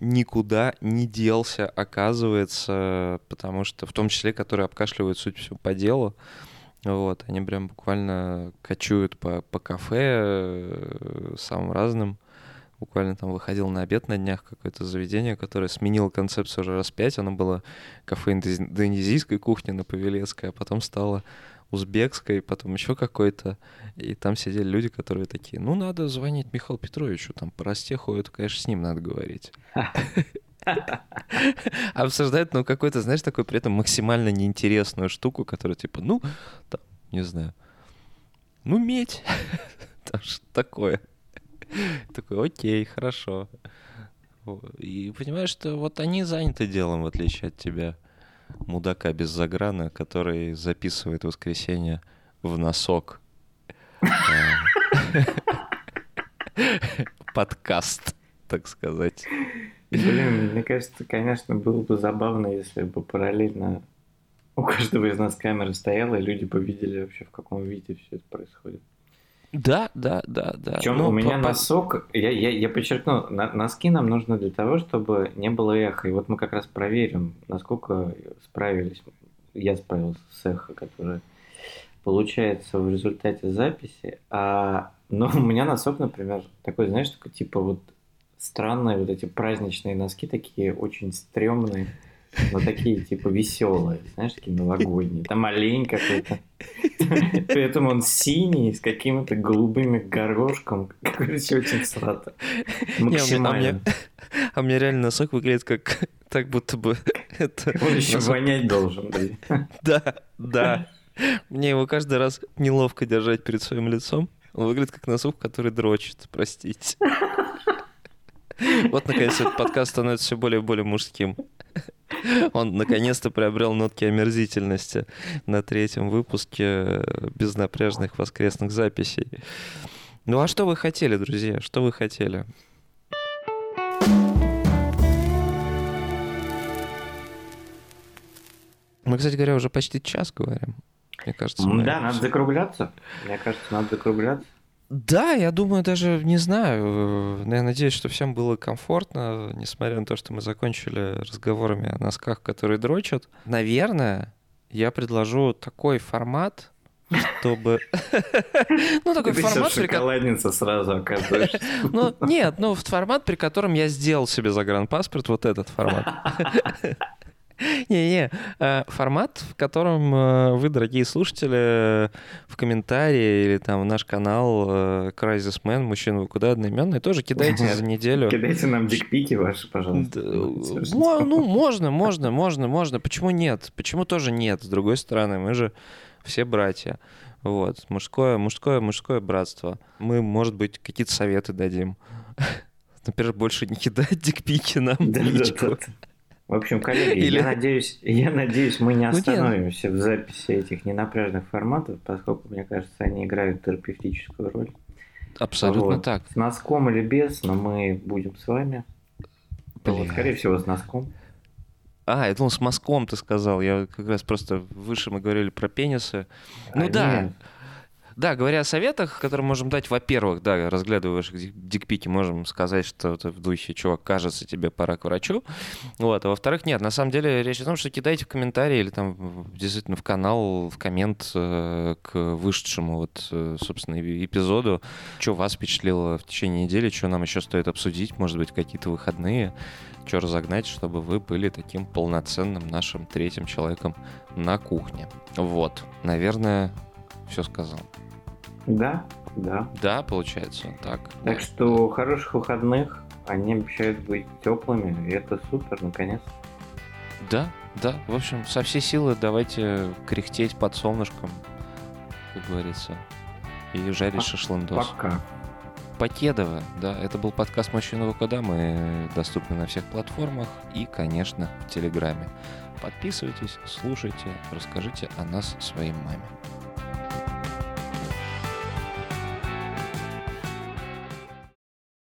[0.01, 6.15] никуда не делся, оказывается, потому что, в том числе, которые обкашливают, суть всего, по делу,
[6.85, 12.19] вот, они прям буквально кочуют по, по кафе э, самым разным.
[12.79, 17.19] Буквально там выходил на обед на днях какое-то заведение, которое сменило концепцию уже раз пять.
[17.19, 17.63] Оно было
[18.05, 21.25] кафе индонезийской кухни на Павелецкой, а потом стало
[21.71, 23.59] узбекской, потом еще какой-то.
[23.97, 28.31] И там сидели люди, которые такие, ну, надо звонить Михаилу Петровичу, там по Росте ходят,
[28.31, 29.53] конечно, с ним надо говорить.
[31.95, 36.21] Обсуждают, ну, какой-то, знаешь, такой при этом максимально неинтересную штуку, которая типа, ну,
[36.69, 36.81] там,
[37.13, 37.55] не знаю,
[38.65, 39.23] ну, медь,
[40.05, 41.01] там что такое.
[42.15, 43.49] Такой, окей, хорошо.
[44.79, 47.97] И понимаешь, что вот они заняты делом, в отличие от тебя,
[48.67, 52.01] мудака без заграна, который записывает воскресенье
[52.43, 53.21] в носок
[54.03, 54.07] э,
[57.35, 58.15] подкаст,
[58.49, 59.27] так сказать.
[59.91, 63.83] Блин, мне кажется, конечно, было бы забавно, если бы параллельно
[64.57, 68.17] у каждого из нас камера стояла, и люди бы видели вообще, в каком виде все
[68.17, 68.81] это происходит.
[69.57, 70.73] Да, да, да, да.
[70.77, 74.51] Причем Ну, у меня по- носок, я, я, я подчеркну, на- носки нам нужно для
[74.51, 76.09] того, чтобы не было эхо.
[76.09, 79.03] И вот мы как раз проверим, насколько справились,
[79.55, 81.21] я справился с эхо, которое
[82.05, 84.19] получается в результате записи.
[84.31, 87.81] А, но у меня носок, например, такой, знаешь, такой типа вот
[88.39, 91.87] странные вот эти праздничные носки, такие очень стрёмные,
[92.53, 95.25] но такие типа веселые, знаешь, такие новогодние.
[95.25, 96.39] Там олень какой-то.
[96.99, 100.91] При этом он синий, с какими-то голубыми горошком.
[101.03, 102.35] Короче, очень срато.
[102.99, 103.73] А Максимально.
[103.73, 106.97] мне- А меня реально носок выглядит как так будто бы
[107.39, 109.39] это Он еще вонять должен, блин.
[109.83, 110.89] Да, да.
[111.49, 114.29] Мне его каждый раз неловко держать перед своим лицом.
[114.53, 116.97] Он выглядит как носок, который дрочит, простите.
[118.91, 121.37] Вот, наконец, этот подкаст становится все более и более мужским.
[122.53, 125.07] Он наконец-то приобрел нотки омерзительности
[125.47, 127.05] на третьем выпуске
[127.35, 129.29] безнапряжных воскресных записей.
[130.25, 131.61] Ну а что вы хотели, друзья?
[131.61, 132.47] Что вы хотели?
[139.05, 140.75] Мы, кстати говоря, уже почти час говорим.
[141.25, 141.85] Мне кажется, мы...
[141.85, 142.93] Да, надо закругляться.
[143.25, 144.47] Мне кажется, надо закругляться.
[144.89, 147.45] Да, я думаю, даже не знаю.
[147.47, 152.41] Я надеюсь, что всем было комфортно, несмотря на то, что мы закончили разговорами о носках,
[152.43, 153.29] которые дрочат.
[153.47, 154.33] Наверное,
[154.71, 156.71] я предложу такой формат,
[157.41, 157.81] чтобы...
[159.05, 160.53] Ну, такой формат, котором...
[160.53, 161.61] сразу оказываешься.
[161.93, 166.07] Ну, нет, ну, формат, при котором я сделал себе загранпаспорт, вот этот формат.
[167.89, 172.11] Не-не, э, формат, в котором э, вы, дорогие слушатели,
[172.49, 177.23] в комментарии или там в наш канал э, Crisis Man, мужчина, вы куда одноименный, тоже
[177.23, 178.29] кидайте за неделю.
[178.29, 180.21] Кидайте нам дикпики ваши, пожалуйста.
[180.21, 183.01] Ну, можно, можно, можно, можно.
[183.01, 183.73] Почему нет?
[183.75, 184.63] Почему тоже нет?
[184.63, 185.73] С другой стороны, мы же
[186.25, 186.99] все братья.
[187.43, 189.79] Вот, мужское, мужское, мужское братство.
[189.99, 191.97] Мы, может быть, какие-то советы дадим.
[193.07, 194.97] Например, больше не кидать дикпики нам.
[194.99, 195.77] Да, да, да.
[196.49, 197.39] В общем, коллеги, Или...
[197.39, 202.95] я, надеюсь, я надеюсь, мы не остановимся в записи этих ненапряжных форматов, поскольку, мне кажется,
[203.01, 204.71] они играют терапевтическую роль.
[205.41, 206.05] Абсолютно вот.
[206.05, 206.23] так.
[206.31, 208.85] С носком или без, но мы будем с вами.
[209.85, 211.13] Вот, скорее всего, с носком.
[212.07, 213.61] А, я думал, с мазком ты сказал.
[213.61, 216.27] Я как раз просто выше мы говорили про пенисы.
[216.75, 217.23] Ну а, да.
[217.23, 217.33] Нет.
[217.33, 217.47] Да,
[218.35, 223.31] говоря о советах, которые можем дать, во-первых, да, разглядывая ваши дикпики, можем сказать, что это
[223.31, 225.45] в духе, чувак, кажется, тебе пора к врачу.
[225.99, 228.89] Вот, а во-вторых, нет, на самом деле речь о том, что кидайте в комментарии или
[228.89, 234.81] там действительно в канал, в коммент э, к вышедшему вот, э, собственно, эпизоду,
[235.19, 239.53] что вас впечатлило в течение недели, что нам еще стоит обсудить, может быть, какие-то выходные,
[240.07, 243.95] что разогнать, чтобы вы были таким полноценным нашим третьим человеком
[244.37, 245.07] на кухне.
[245.37, 246.73] Вот, наверное,
[247.29, 247.81] все сказал.
[248.67, 249.05] Да,
[249.37, 249.69] да.
[249.81, 251.01] Да, получается, так.
[251.25, 256.21] Так что хороших выходных, они обещают быть теплыми, и это супер, наконец.
[257.31, 257.49] Да,
[257.83, 257.95] да.
[258.09, 261.31] В общем, со всей силы давайте кряхтеть под солнышком,
[262.35, 262.97] как говорится,
[263.73, 264.89] и жарить а, шашлындос.
[264.89, 265.21] Пока.
[265.99, 266.99] Покедово, да.
[266.99, 268.43] Это был подкаст «Мужчина куда».
[268.43, 272.29] Мы доступны на всех платформах и, конечно, в Телеграме.
[272.83, 276.21] Подписывайтесь, слушайте, расскажите о нас своей маме.